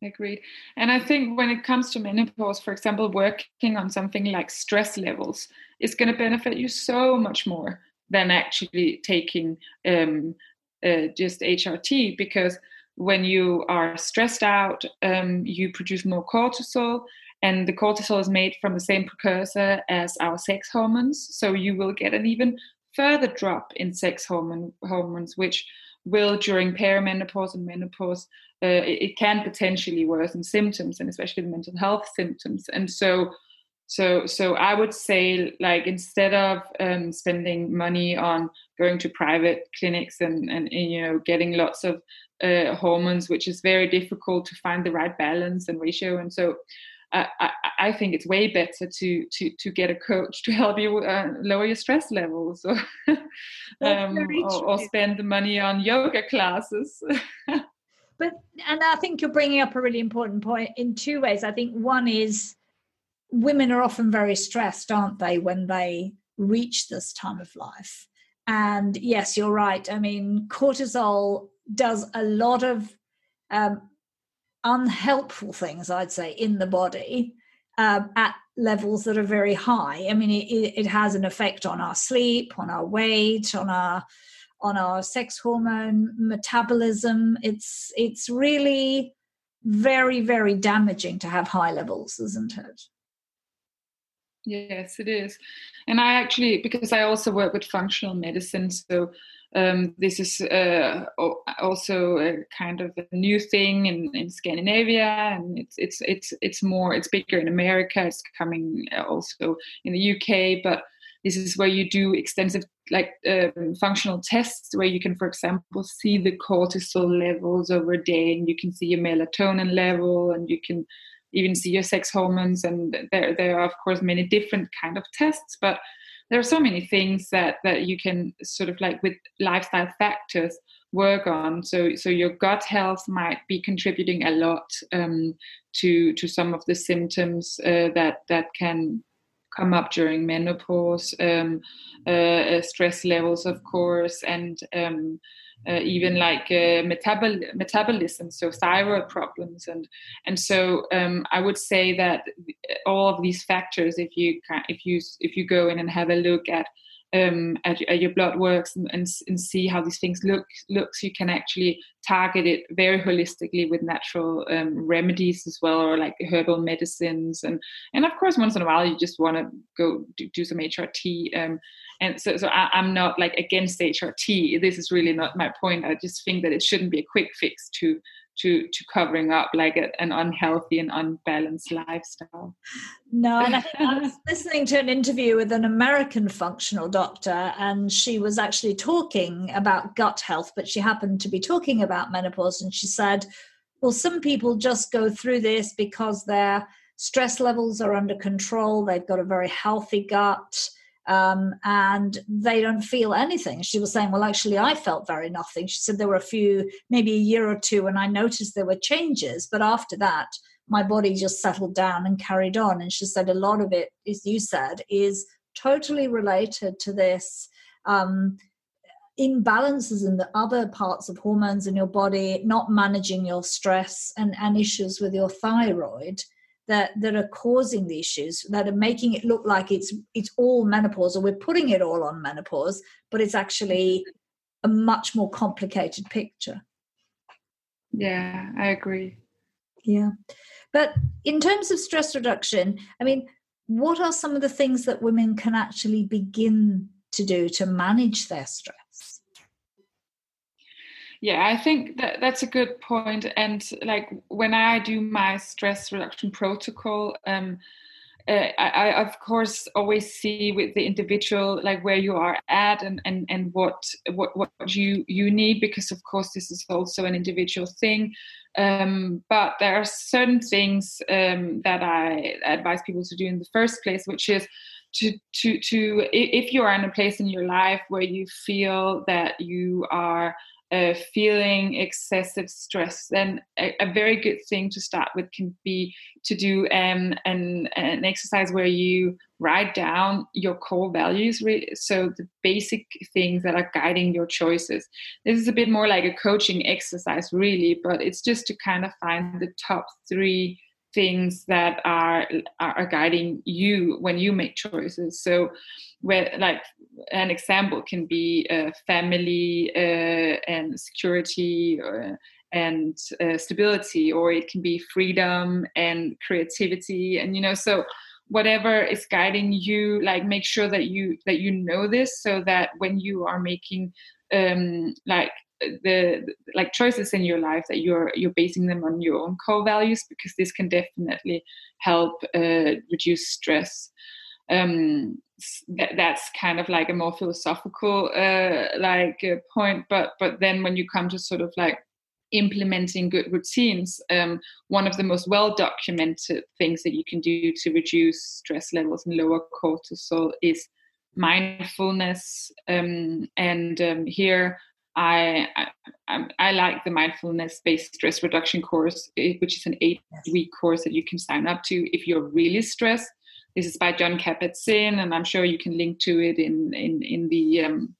agreed. 0.00 0.40
And 0.76 0.92
I 0.92 1.00
think 1.00 1.36
when 1.36 1.50
it 1.50 1.64
comes 1.64 1.90
to 1.90 1.98
menopause, 1.98 2.60
for 2.60 2.72
example, 2.72 3.10
working 3.10 3.76
on 3.76 3.90
something 3.90 4.26
like 4.26 4.50
stress 4.50 4.96
levels 4.96 5.48
is 5.80 5.96
going 5.96 6.10
to 6.10 6.16
benefit 6.16 6.56
you 6.56 6.68
so 6.68 7.16
much 7.16 7.46
more 7.48 7.80
than 8.10 8.30
actually 8.30 9.00
taking 9.04 9.56
um, 9.86 10.36
uh, 10.86 11.08
just 11.16 11.40
HRT 11.40 12.16
because 12.16 12.58
when 12.94 13.24
you 13.24 13.64
are 13.68 13.96
stressed 13.96 14.44
out, 14.44 14.84
um, 15.02 15.44
you 15.44 15.72
produce 15.72 16.04
more 16.04 16.24
cortisol, 16.24 17.04
and 17.42 17.66
the 17.66 17.72
cortisol 17.72 18.20
is 18.20 18.28
made 18.28 18.54
from 18.60 18.74
the 18.74 18.80
same 18.80 19.04
precursor 19.06 19.80
as 19.88 20.16
our 20.18 20.36
sex 20.36 20.68
hormones. 20.70 21.34
So 21.34 21.54
you 21.54 21.76
will 21.76 21.92
get 21.92 22.12
an 22.12 22.26
even 22.26 22.58
further 22.94 23.26
drop 23.26 23.72
in 23.76 23.92
sex 23.92 24.24
hormone 24.24 24.72
hormones, 24.82 25.36
which 25.36 25.66
will 26.04 26.36
during 26.36 26.72
perimenopause 26.72 27.54
and 27.54 27.66
menopause 27.66 28.26
uh, 28.62 28.66
it, 28.66 29.02
it, 29.02 29.18
can 29.18 29.42
potentially 29.42 30.04
worsen 30.06 30.42
symptoms 30.42 31.00
and 31.00 31.08
especially 31.08 31.42
the 31.42 31.48
mental 31.48 31.76
health 31.76 32.08
symptoms. 32.14 32.68
And 32.72 32.90
so 32.90 33.30
so 33.90 34.24
so 34.24 34.54
i 34.54 34.72
would 34.72 34.94
say 34.94 35.52
like 35.58 35.86
instead 35.86 36.32
of 36.32 36.62
um, 36.78 37.12
spending 37.12 37.76
money 37.76 38.16
on 38.16 38.48
going 38.78 38.98
to 38.98 39.08
private 39.10 39.68
clinics 39.78 40.20
and, 40.20 40.48
and, 40.48 40.72
and 40.72 40.92
you 40.92 41.02
know 41.02 41.18
getting 41.26 41.54
lots 41.54 41.82
of 41.82 42.00
uh, 42.42 42.74
hormones 42.76 43.28
which 43.28 43.48
is 43.48 43.60
very 43.60 43.88
difficult 43.88 44.46
to 44.46 44.54
find 44.62 44.86
the 44.86 44.92
right 44.92 45.18
balance 45.18 45.68
and 45.68 45.80
ratio 45.80 46.18
and 46.18 46.32
so 46.32 46.54
I, 47.12 47.50
I, 47.78 47.92
think 47.92 48.14
it's 48.14 48.26
way 48.26 48.48
better 48.48 48.86
to 48.86 49.26
to 49.32 49.50
to 49.58 49.70
get 49.70 49.90
a 49.90 49.96
coach 49.96 50.44
to 50.44 50.52
help 50.52 50.78
you 50.78 50.98
uh, 50.98 51.32
lower 51.42 51.66
your 51.66 51.74
stress 51.74 52.12
levels, 52.12 52.64
or, 52.64 52.76
um, 53.80 54.16
or, 54.44 54.64
or 54.64 54.78
spend 54.78 55.18
the 55.18 55.24
money 55.24 55.58
on 55.58 55.80
yoga 55.80 56.22
classes. 56.28 57.02
but 57.48 58.32
and 58.68 58.80
I 58.82 58.94
think 58.96 59.20
you're 59.20 59.32
bringing 59.32 59.60
up 59.60 59.74
a 59.74 59.80
really 59.80 59.98
important 59.98 60.44
point 60.44 60.70
in 60.76 60.94
two 60.94 61.20
ways. 61.20 61.42
I 61.42 61.50
think 61.50 61.74
one 61.74 62.06
is 62.06 62.54
women 63.32 63.72
are 63.72 63.82
often 63.82 64.10
very 64.10 64.36
stressed, 64.36 64.92
aren't 64.92 65.18
they, 65.18 65.38
when 65.38 65.66
they 65.66 66.12
reach 66.36 66.88
this 66.88 67.12
time 67.12 67.40
of 67.40 67.54
life? 67.56 68.06
And 68.46 68.96
yes, 68.96 69.36
you're 69.36 69.52
right. 69.52 69.90
I 69.90 69.98
mean, 69.98 70.46
cortisol 70.48 71.48
does 71.74 72.08
a 72.14 72.22
lot 72.22 72.62
of 72.62 72.92
um, 73.50 73.89
unhelpful 74.64 75.52
things, 75.52 75.90
I'd 75.90 76.12
say, 76.12 76.32
in 76.32 76.58
the 76.58 76.66
body 76.66 77.34
um, 77.78 78.10
at 78.16 78.34
levels 78.56 79.04
that 79.04 79.16
are 79.16 79.22
very 79.22 79.54
high. 79.54 80.06
I 80.08 80.14
mean, 80.14 80.30
it, 80.30 80.74
it 80.76 80.86
has 80.86 81.14
an 81.14 81.24
effect 81.24 81.66
on 81.66 81.80
our 81.80 81.94
sleep, 81.94 82.58
on 82.58 82.70
our 82.70 82.84
weight, 82.84 83.54
on 83.54 83.70
our 83.70 84.04
on 84.62 84.76
our 84.76 85.02
sex 85.02 85.38
hormone 85.38 86.14
metabolism. 86.18 87.38
It's 87.42 87.92
it's 87.96 88.28
really 88.28 89.14
very 89.64 90.20
very 90.20 90.54
damaging 90.54 91.18
to 91.20 91.28
have 91.28 91.48
high 91.48 91.72
levels, 91.72 92.18
isn't 92.18 92.58
it? 92.58 92.82
Yes, 94.44 94.98
it 94.98 95.08
is. 95.08 95.38
And 95.86 96.00
I 96.00 96.14
actually, 96.14 96.62
because 96.62 96.92
I 96.92 97.02
also 97.02 97.30
work 97.30 97.52
with 97.52 97.64
functional 97.64 98.14
medicine, 98.14 98.70
so 98.70 99.12
um, 99.54 99.94
this 99.98 100.20
is 100.20 100.40
uh, 100.40 101.06
also 101.60 102.18
a 102.18 102.36
kind 102.56 102.80
of 102.80 102.92
a 102.96 103.16
new 103.16 103.40
thing 103.40 103.86
in, 103.86 104.10
in 104.14 104.30
Scandinavia, 104.30 105.04
and 105.04 105.58
it's 105.58 105.74
it's 105.76 106.00
it's 106.02 106.32
it's 106.40 106.62
more 106.62 106.94
it's 106.94 107.08
bigger 107.08 107.38
in 107.38 107.48
America. 107.48 108.06
It's 108.06 108.22
coming 108.38 108.86
also 109.08 109.56
in 109.84 109.92
the 109.92 110.12
UK, 110.12 110.62
but 110.62 110.84
this 111.24 111.36
is 111.36 111.56
where 111.56 111.68
you 111.68 111.90
do 111.90 112.14
extensive 112.14 112.62
like 112.90 113.10
um, 113.28 113.74
functional 113.80 114.20
tests 114.22 114.76
where 114.76 114.86
you 114.86 115.00
can 115.00 115.14
for 115.16 115.26
example 115.26 115.82
see 115.82 116.18
the 116.18 116.36
cortisol 116.36 117.18
levels 117.18 117.70
over 117.70 117.92
a 117.92 118.04
day 118.04 118.32
and 118.32 118.48
you 118.48 118.56
can 118.56 118.72
see 118.72 118.86
your 118.86 119.00
melatonin 119.00 119.72
level 119.72 120.32
and 120.32 120.48
you 120.48 120.58
can 120.64 120.84
even 121.32 121.54
see 121.54 121.70
your 121.70 121.82
sex 121.82 122.10
hormones 122.10 122.64
and 122.64 122.96
there 123.12 123.34
there 123.36 123.60
are 123.60 123.66
of 123.66 123.72
course 123.84 124.02
many 124.02 124.26
different 124.26 124.68
kind 124.80 124.96
of 124.96 125.04
tests 125.12 125.56
but 125.60 125.78
there 126.30 126.38
are 126.38 126.44
so 126.44 126.60
many 126.60 126.86
things 126.86 127.28
that 127.30 127.56
that 127.64 127.82
you 127.82 127.98
can 127.98 128.32
sort 128.42 128.68
of 128.68 128.80
like 128.80 129.02
with 129.02 129.16
lifestyle 129.40 129.92
factors 129.98 130.56
work 130.92 131.26
on. 131.26 131.62
So 131.62 131.94
so 131.96 132.08
your 132.08 132.30
gut 132.30 132.64
health 132.64 133.04
might 133.08 133.38
be 133.48 133.60
contributing 133.60 134.24
a 134.24 134.30
lot 134.30 134.70
um, 134.92 135.34
to 135.74 136.12
to 136.14 136.28
some 136.28 136.54
of 136.54 136.64
the 136.66 136.74
symptoms 136.74 137.58
uh, 137.64 137.88
that 137.94 138.18
that 138.28 138.46
can 138.58 139.02
come 139.56 139.74
up 139.74 139.90
during 139.90 140.24
menopause 140.24 141.12
um, 141.18 141.60
uh, 142.06 142.10
uh 142.10 142.62
stress 142.62 143.04
levels 143.04 143.46
of 143.46 143.60
course 143.64 144.22
and 144.22 144.60
um, 144.76 145.18
uh, 145.68 145.80
even 145.80 146.16
like 146.16 146.46
uh, 146.50 146.82
metabol- 146.82 147.54
metabolism, 147.54 148.30
so 148.30 148.50
thyroid 148.50 149.08
problems, 149.08 149.68
and 149.68 149.88
and 150.26 150.38
so 150.38 150.86
um, 150.92 151.26
I 151.30 151.40
would 151.40 151.58
say 151.58 151.96
that 151.96 152.24
all 152.86 153.08
of 153.08 153.22
these 153.22 153.44
factors, 153.44 153.98
if 153.98 154.16
you 154.16 154.40
if 154.68 154.86
you 154.86 155.00
if 155.20 155.36
you 155.36 155.46
go 155.46 155.68
in 155.68 155.78
and 155.78 155.90
have 155.90 156.10
a 156.10 156.16
look 156.16 156.48
at 156.48 156.66
um, 157.12 157.56
at, 157.64 157.82
at, 157.82 158.00
your 158.00 158.14
blood 158.14 158.38
works 158.38 158.76
and, 158.76 158.88
and, 158.92 159.06
and, 159.26 159.40
see 159.40 159.66
how 159.66 159.82
these 159.82 159.98
things 159.98 160.20
look 160.22 160.46
looks. 160.68 161.02
You 161.02 161.12
can 161.12 161.28
actually 161.28 161.80
target 162.06 162.46
it 162.46 162.64
very 162.70 163.00
holistically 163.00 163.68
with 163.68 163.82
natural 163.82 164.46
um, 164.48 164.86
remedies 164.86 165.44
as 165.46 165.58
well 165.60 165.80
or 165.80 165.98
like 165.98 166.14
herbal 166.30 166.58
medicines. 166.58 167.42
And 167.42 167.60
and 167.94 168.04
of 168.04 168.12
course 168.18 168.38
once 168.38 168.54
in 168.54 168.62
a 168.62 168.66
while 168.66 168.86
you 168.86 168.96
just 168.96 169.18
want 169.18 169.36
to 169.36 169.50
go 169.76 170.04
do, 170.16 170.28
do, 170.32 170.44
some 170.44 170.58
hrt 170.58 171.36
um, 171.36 171.58
and 172.00 172.20
so 172.20 172.36
so 172.36 172.46
I, 172.46 172.70
am 172.78 172.94
not 172.94 173.18
like 173.18 173.34
against 173.34 173.80
hrt 173.80 174.60
this 174.60 174.78
is 174.78 174.92
really 174.92 175.12
not 175.12 175.36
my 175.36 175.52
point. 175.60 175.84
I 175.84 175.96
just 176.00 176.24
think 176.24 176.42
that 176.44 176.52
it 176.52 176.62
shouldn't 176.62 176.92
be 176.92 177.00
a 177.00 177.06
quick 177.10 177.30
fix 177.40 177.68
to 177.80 178.00
to 178.40 178.66
to 178.68 178.84
covering 178.92 179.32
up 179.32 179.50
like 179.54 179.76
a, 179.76 179.90
an 180.00 180.12
unhealthy 180.12 180.78
and 180.78 180.90
unbalanced 180.92 181.72
lifestyle. 181.72 182.56
No, 183.12 183.40
and 183.40 183.56
I, 183.56 183.64
I 183.78 183.98
was 183.98 184.12
listening 184.28 184.66
to 184.66 184.78
an 184.78 184.88
interview 184.88 185.36
with 185.36 185.52
an 185.52 185.64
American 185.64 186.28
functional 186.28 186.88
doctor, 186.88 187.52
and 187.58 187.90
she 187.92 188.18
was 188.18 188.38
actually 188.38 188.74
talking 188.74 189.50
about 189.52 189.96
gut 189.96 190.20
health, 190.20 190.52
but 190.56 190.68
she 190.68 190.80
happened 190.80 191.20
to 191.22 191.28
be 191.28 191.40
talking 191.40 191.82
about 191.82 192.12
menopause, 192.12 192.62
and 192.62 192.72
she 192.72 192.86
said, 192.86 193.26
"Well, 193.80 193.92
some 193.92 194.20
people 194.20 194.56
just 194.56 194.92
go 194.92 195.10
through 195.10 195.40
this 195.40 195.74
because 195.74 196.24
their 196.24 196.66
stress 196.96 197.40
levels 197.40 197.80
are 197.80 197.94
under 197.94 198.14
control. 198.14 198.84
They've 198.84 199.06
got 199.06 199.20
a 199.20 199.24
very 199.24 199.48
healthy 199.48 200.04
gut." 200.04 200.70
Um, 201.10 201.56
and 201.64 202.18
they 202.28 202.60
don't 202.60 202.82
feel 202.82 203.14
anything. 203.14 203.62
She 203.62 203.80
was 203.80 203.92
saying, 203.92 204.12
Well, 204.12 204.22
actually, 204.22 204.58
I 204.58 204.76
felt 204.76 205.08
very 205.08 205.28
nothing. 205.28 205.66
She 205.66 205.80
said 205.80 205.98
there 205.98 206.06
were 206.06 206.14
a 206.14 206.20
few, 206.20 206.70
maybe 206.88 207.12
a 207.12 207.16
year 207.16 207.50
or 207.50 207.58
two, 207.58 207.88
and 207.88 207.98
I 207.98 208.06
noticed 208.06 208.54
there 208.54 208.64
were 208.64 208.76
changes. 208.80 209.48
But 209.50 209.60
after 209.60 209.96
that, 209.96 210.28
my 210.68 210.84
body 210.84 211.14
just 211.16 211.42
settled 211.42 211.74
down 211.74 212.06
and 212.06 212.16
carried 212.16 212.56
on. 212.56 212.80
And 212.80 212.92
she 212.92 213.06
said 213.06 213.28
a 213.28 213.34
lot 213.34 213.60
of 213.60 213.72
it, 213.72 213.88
as 214.08 214.24
you 214.24 214.38
said, 214.38 214.82
is 214.88 215.26
totally 215.56 216.06
related 216.06 216.78
to 216.80 216.92
this. 216.92 217.48
Um, 217.86 218.38
imbalances 219.18 220.06
in 220.06 220.16
the 220.16 220.30
other 220.34 220.68
parts 220.68 221.08
of 221.10 221.18
hormones 221.18 221.66
in 221.66 221.76
your 221.76 221.88
body, 221.88 222.40
not 222.44 222.70
managing 222.70 223.26
your 223.26 223.42
stress 223.42 224.12
and, 224.16 224.34
and 224.40 224.56
issues 224.56 224.98
with 224.98 225.12
your 225.12 225.28
thyroid 225.28 226.22
that 226.70 226.92
that 227.00 227.16
are 227.16 227.28
causing 227.28 227.88
the 227.88 227.98
issues 227.98 228.46
that 228.48 228.68
are 228.68 228.72
making 228.88 229.14
it 229.14 229.24
look 229.24 229.42
like 229.44 229.72
it's 229.72 229.92
it's 230.14 230.30
all 230.36 230.64
menopause 230.64 231.16
or 231.16 231.22
we're 231.22 231.34
putting 231.34 231.70
it 231.70 231.82
all 231.82 232.04
on 232.04 232.22
menopause 232.22 232.80
but 233.10 233.20
it's 233.20 233.34
actually 233.34 234.04
a 234.62 234.68
much 234.68 235.14
more 235.14 235.30
complicated 235.30 236.08
picture. 236.10 236.62
Yeah 237.92 238.50
i 238.56 238.68
agree. 238.68 239.16
Yeah. 239.84 240.10
But 240.72 240.94
in 241.24 241.40
terms 241.40 241.70
of 241.70 241.80
stress 241.80 242.14
reduction 242.14 242.78
i 243.00 243.04
mean 243.04 243.26
what 243.66 244.00
are 244.00 244.12
some 244.12 244.34
of 244.34 244.40
the 244.40 244.48
things 244.48 244.84
that 244.84 245.02
women 245.02 245.36
can 245.36 245.54
actually 245.54 246.04
begin 246.04 246.88
to 247.12 247.24
do 247.24 247.48
to 247.48 247.66
manage 247.66 248.28
their 248.28 248.46
stress 248.46 248.79
yeah 251.20 251.46
i 251.46 251.56
think 251.56 252.00
that 252.00 252.18
that's 252.20 252.42
a 252.42 252.46
good 252.46 252.80
point 252.80 253.26
and 253.36 253.70
like 253.82 254.10
when 254.28 254.54
i 254.54 254.78
do 254.78 255.00
my 255.00 255.36
stress 255.36 255.92
reduction 255.92 256.30
protocol 256.30 257.16
um 257.26 257.58
uh, 258.28 258.48
I, 258.58 258.68
I, 258.68 259.00
of 259.00 259.18
course 259.18 259.66
always 259.74 260.14
see 260.14 260.52
with 260.52 260.74
the 260.74 260.86
individual 260.86 261.60
like 261.62 261.82
where 261.82 261.96
you 261.96 262.14
are 262.14 262.38
at 262.48 262.82
and 262.82 263.00
and 263.04 263.26
and 263.28 263.52
what 263.54 263.82
what 264.12 264.36
what 264.36 264.50
you 264.68 265.04
you 265.08 265.30
need 265.30 265.60
because 265.60 265.90
of 265.90 266.02
course 266.04 266.32
this 266.32 266.50
is 266.50 266.64
also 266.68 267.04
an 267.04 267.14
individual 267.14 267.66
thing. 267.66 268.14
Um, 268.58 269.22
but 269.28 269.54
there 269.58 269.76
are 269.76 269.84
certain 269.84 270.40
things 270.40 271.00
um, 271.08 271.62
that 271.62 271.82
I 271.82 272.36
advise 272.44 272.82
people 272.82 273.04
to 273.04 273.16
do 273.16 273.26
in 273.26 273.38
the 273.38 273.46
first 273.52 273.82
place 273.82 274.04
which 274.06 274.28
is 274.28 274.46
to 274.94 275.12
to 275.32 275.58
to 275.60 276.08
if 276.12 276.52
you 276.52 276.62
are 276.62 276.74
in 276.74 276.84
a 276.84 276.90
place 276.90 277.20
in 277.20 277.28
your 277.28 277.46
life 277.46 277.80
where 277.88 278.02
you 278.02 278.26
feel 278.26 279.02
that 279.06 279.40
you 279.40 279.86
are 279.90 280.36
uh, 280.72 280.94
feeling 281.12 281.74
excessive 281.74 282.48
stress, 282.48 283.08
then 283.10 283.40
a, 283.58 283.74
a, 283.80 283.92
very 283.92 284.14
good 284.14 284.38
thing 284.48 284.70
to 284.70 284.80
start 284.80 285.08
with 285.16 285.30
can 285.32 285.56
be 285.64 285.92
to 286.24 286.36
do 286.36 286.68
um, 286.68 287.12
an, 287.24 287.68
an 287.74 288.04
exercise 288.04 288.52
where 288.52 288.66
you 288.66 289.16
write 289.40 289.74
down 289.74 290.26
your 290.32 290.54
core 290.54 290.92
values. 290.92 291.42
So, 291.74 292.12
the 292.16 292.28
basic 292.44 292.86
things 293.12 293.42
that 293.42 293.56
are 293.56 293.70
guiding 293.74 294.14
your 294.14 294.26
choices. 294.26 294.86
This 295.24 295.40
is 295.40 295.48
a 295.48 295.52
bit 295.52 295.68
more 295.68 295.88
like 295.88 296.04
a 296.04 296.14
coaching 296.14 296.64
exercise, 296.66 297.32
really, 297.32 297.80
but 297.82 298.00
it's 298.00 298.22
just 298.22 298.46
to 298.46 298.56
kind 298.64 298.84
of 298.84 298.92
find 299.00 299.40
the 299.40 299.52
top 299.66 299.86
three 300.08 300.60
things 300.94 301.44
that 301.46 301.80
are 301.84 302.26
are 302.58 302.86
guiding 302.86 303.42
you 303.44 303.96
when 304.00 304.18
you 304.18 304.32
make 304.32 304.56
choices. 304.56 305.22
So 305.22 305.50
where 306.00 306.34
like 306.38 306.62
an 307.12 307.30
example 307.30 307.82
can 307.82 308.06
be 308.06 308.46
uh, 308.50 308.70
family 308.86 309.70
uh, 309.76 310.38
and 310.48 310.78
security 310.78 311.78
or, 311.80 312.18
and 312.52 312.98
uh, 313.20 313.38
stability 313.38 314.12
or 314.12 314.32
it 314.32 314.48
can 314.48 314.60
be 314.60 314.78
freedom 314.92 315.66
and 315.76 316.16
creativity 316.26 317.18
and 317.18 317.36
you 317.36 317.42
know 317.42 317.54
so 317.54 317.84
whatever 318.28 318.82
is 318.82 319.06
guiding 319.06 319.52
you 319.52 320.02
like 320.02 320.24
make 320.24 320.44
sure 320.44 320.68
that 320.68 320.86
you 320.86 321.16
that 321.26 321.38
you 321.38 321.52
know 321.52 321.88
this 321.88 322.22
so 322.22 322.42
that 322.44 322.70
when 322.78 322.98
you 322.98 323.24
are 323.24 323.38
making 323.38 323.92
um 324.34 324.92
like 325.06 325.30
the 325.60 326.26
like 326.54 326.72
choices 326.72 327.12
in 327.12 327.22
your 327.22 327.38
life 327.38 327.64
that 327.68 327.80
you're 327.80 328.12
you're 328.14 328.32
basing 328.32 328.66
them 328.66 328.84
on 328.84 329.00
your 329.00 329.18
own 329.18 329.36
core 329.44 329.64
values 329.64 330.04
because 330.08 330.32
this 330.38 330.52
can 330.52 330.68
definitely 330.68 331.42
help 331.78 332.22
uh, 332.34 332.72
reduce 332.90 333.28
stress. 333.28 333.90
Um, 334.50 335.18
that, 335.68 335.92
that's 335.96 336.28
kind 336.38 336.60
of 336.60 336.68
like 336.68 336.88
a 336.90 336.94
more 336.94 337.12
philosophical 337.12 338.10
uh, 338.14 338.78
like 338.78 339.20
uh, 339.24 339.36
point 339.54 339.86
but 339.88 340.10
but 340.18 340.40
then 340.40 340.62
when 340.62 340.76
you 340.76 340.86
come 340.92 341.08
to 341.08 341.18
sort 341.18 341.40
of 341.40 341.50
like 341.56 341.78
implementing 342.32 343.08
good 343.08 343.32
routines 343.32 344.00
um, 344.10 344.38
one 344.68 344.86
of 344.86 344.96
the 344.98 345.02
most 345.02 345.28
well 345.28 345.54
documented 345.54 346.44
things 346.58 346.82
that 346.82 346.94
you 346.94 347.04
can 347.08 347.20
do 347.20 347.52
to 347.62 347.72
reduce 347.72 348.22
stress 348.22 348.72
levels 348.74 349.06
and 349.06 349.16
lower 349.16 349.40
cortisol 349.62 350.32
is 350.42 350.68
mindfulness. 351.16 352.50
Um, 352.68 353.28
and 353.36 353.80
um, 353.80 354.06
here 354.06 354.58
I, 354.96 355.46
I, 356.08 356.26
I 356.38 356.52
like 356.52 356.84
the 356.84 356.90
mindfulness 356.90 357.60
based 357.64 357.94
stress 357.94 358.22
reduction 358.22 358.60
course, 358.62 359.10
eh, 359.16 359.34
which 359.38 359.56
is 359.56 359.66
an 359.66 359.76
eight 359.80 360.00
week 360.32 360.50
course 360.58 360.84
that 360.84 360.92
you 360.92 361.04
can 361.04 361.18
sign 361.18 361.46
up 361.46 361.62
to 361.64 361.96
if 361.96 362.06
you're 362.06 362.28
really 362.28 362.62
stressed. 362.62 363.10
This 363.56 363.66
is 363.66 363.76
by 363.76 363.92
Jon 363.92 364.18
Kabat-Zinn, 364.18 364.98
and 364.98 365.12
I'm 365.12 365.24
sure 365.24 365.44
you 365.44 365.58
can 365.58 365.76
link 365.76 365.98
to 366.00 366.20
it 366.20 366.38
in 366.38 366.72
in 366.74 367.02
in 367.02 367.28
the 367.28 367.64
um, 367.64 367.94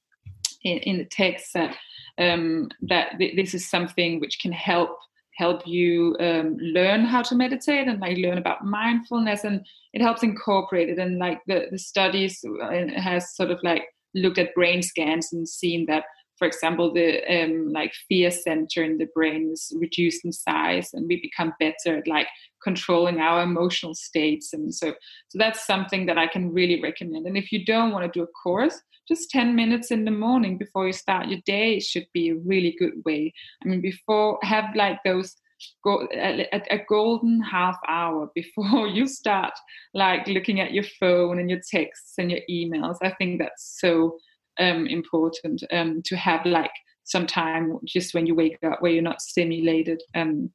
in, 0.63 0.77
in 0.79 0.97
the 0.97 1.05
text 1.05 1.53
that 1.53 1.75
um, 2.17 2.69
that 2.83 3.17
th- 3.17 3.35
this 3.35 3.53
is 3.53 3.69
something 3.69 4.19
which 4.19 4.39
can 4.39 4.51
help 4.51 4.97
help 5.35 5.65
you 5.65 6.15
um, 6.19 6.57
learn 6.59 7.03
how 7.03 7.21
to 7.21 7.35
meditate 7.35 7.87
and 7.87 7.99
like 7.99 8.17
learn 8.17 8.37
about 8.37 8.65
mindfulness, 8.65 9.43
and 9.43 9.65
it 9.93 10.01
helps 10.01 10.23
incorporate 10.23 10.89
it. 10.89 10.99
And 10.99 11.19
like 11.19 11.41
the 11.47 11.67
the 11.71 11.77
studies 11.77 12.43
uh, 12.61 12.87
has 12.95 13.35
sort 13.35 13.51
of 13.51 13.59
like 13.63 13.83
looked 14.13 14.37
at 14.37 14.55
brain 14.55 14.81
scans 14.81 15.33
and 15.33 15.47
seen 15.47 15.85
that 15.87 16.05
for 16.41 16.47
example, 16.47 16.91
the 16.91 17.21
um, 17.29 17.71
like 17.71 17.93
fear 18.09 18.31
center 18.31 18.83
in 18.83 18.97
the 18.97 19.05
brain 19.13 19.51
is 19.53 19.71
reduced 19.79 20.25
in 20.25 20.31
size, 20.31 20.89
and 20.91 21.07
we 21.07 21.21
become 21.21 21.53
better 21.59 21.99
at 21.99 22.07
like 22.07 22.25
controlling 22.63 23.19
our 23.19 23.43
emotional 23.43 23.93
states. 23.93 24.51
And 24.51 24.73
so, 24.73 24.95
so 25.27 25.37
that's 25.37 25.67
something 25.67 26.07
that 26.07 26.17
I 26.17 26.25
can 26.25 26.51
really 26.51 26.81
recommend. 26.81 27.27
And 27.27 27.37
if 27.37 27.51
you 27.51 27.63
don't 27.63 27.91
want 27.91 28.11
to 28.11 28.19
do 28.19 28.23
a 28.23 28.27
course, 28.41 28.81
just 29.07 29.29
10 29.29 29.55
minutes 29.55 29.91
in 29.91 30.03
the 30.03 30.09
morning 30.09 30.57
before 30.57 30.87
you 30.87 30.93
start 30.93 31.27
your 31.27 31.41
day 31.45 31.79
should 31.79 32.07
be 32.11 32.29
a 32.29 32.35
really 32.37 32.75
good 32.79 32.93
way. 33.05 33.31
I 33.63 33.67
mean, 33.67 33.79
before 33.79 34.39
have 34.41 34.75
like 34.75 34.97
those 35.05 35.35
go 35.83 36.07
a, 36.11 36.49
a, 36.71 36.79
golden 36.89 37.39
half 37.39 37.77
hour 37.87 38.31
before 38.35 38.87
you 38.87 39.05
start 39.07 39.53
like 39.93 40.25
looking 40.27 40.59
at 40.59 40.73
your 40.73 40.85
phone 40.99 41.37
and 41.37 41.51
your 41.51 41.61
texts 41.69 42.13
and 42.17 42.31
your 42.31 42.39
emails. 42.49 42.95
I 43.03 43.11
think 43.11 43.37
that's 43.37 43.77
so 43.79 44.17
um, 44.59 44.87
important 44.87 45.63
um, 45.71 46.01
to 46.05 46.15
have 46.15 46.45
like 46.45 46.71
some 47.03 47.27
time 47.27 47.77
just 47.85 48.13
when 48.13 48.25
you 48.25 48.35
wake 48.35 48.57
up 48.63 48.81
where 48.81 48.91
you're 48.91 49.01
not 49.01 49.21
stimulated. 49.21 50.01
Um, 50.15 50.51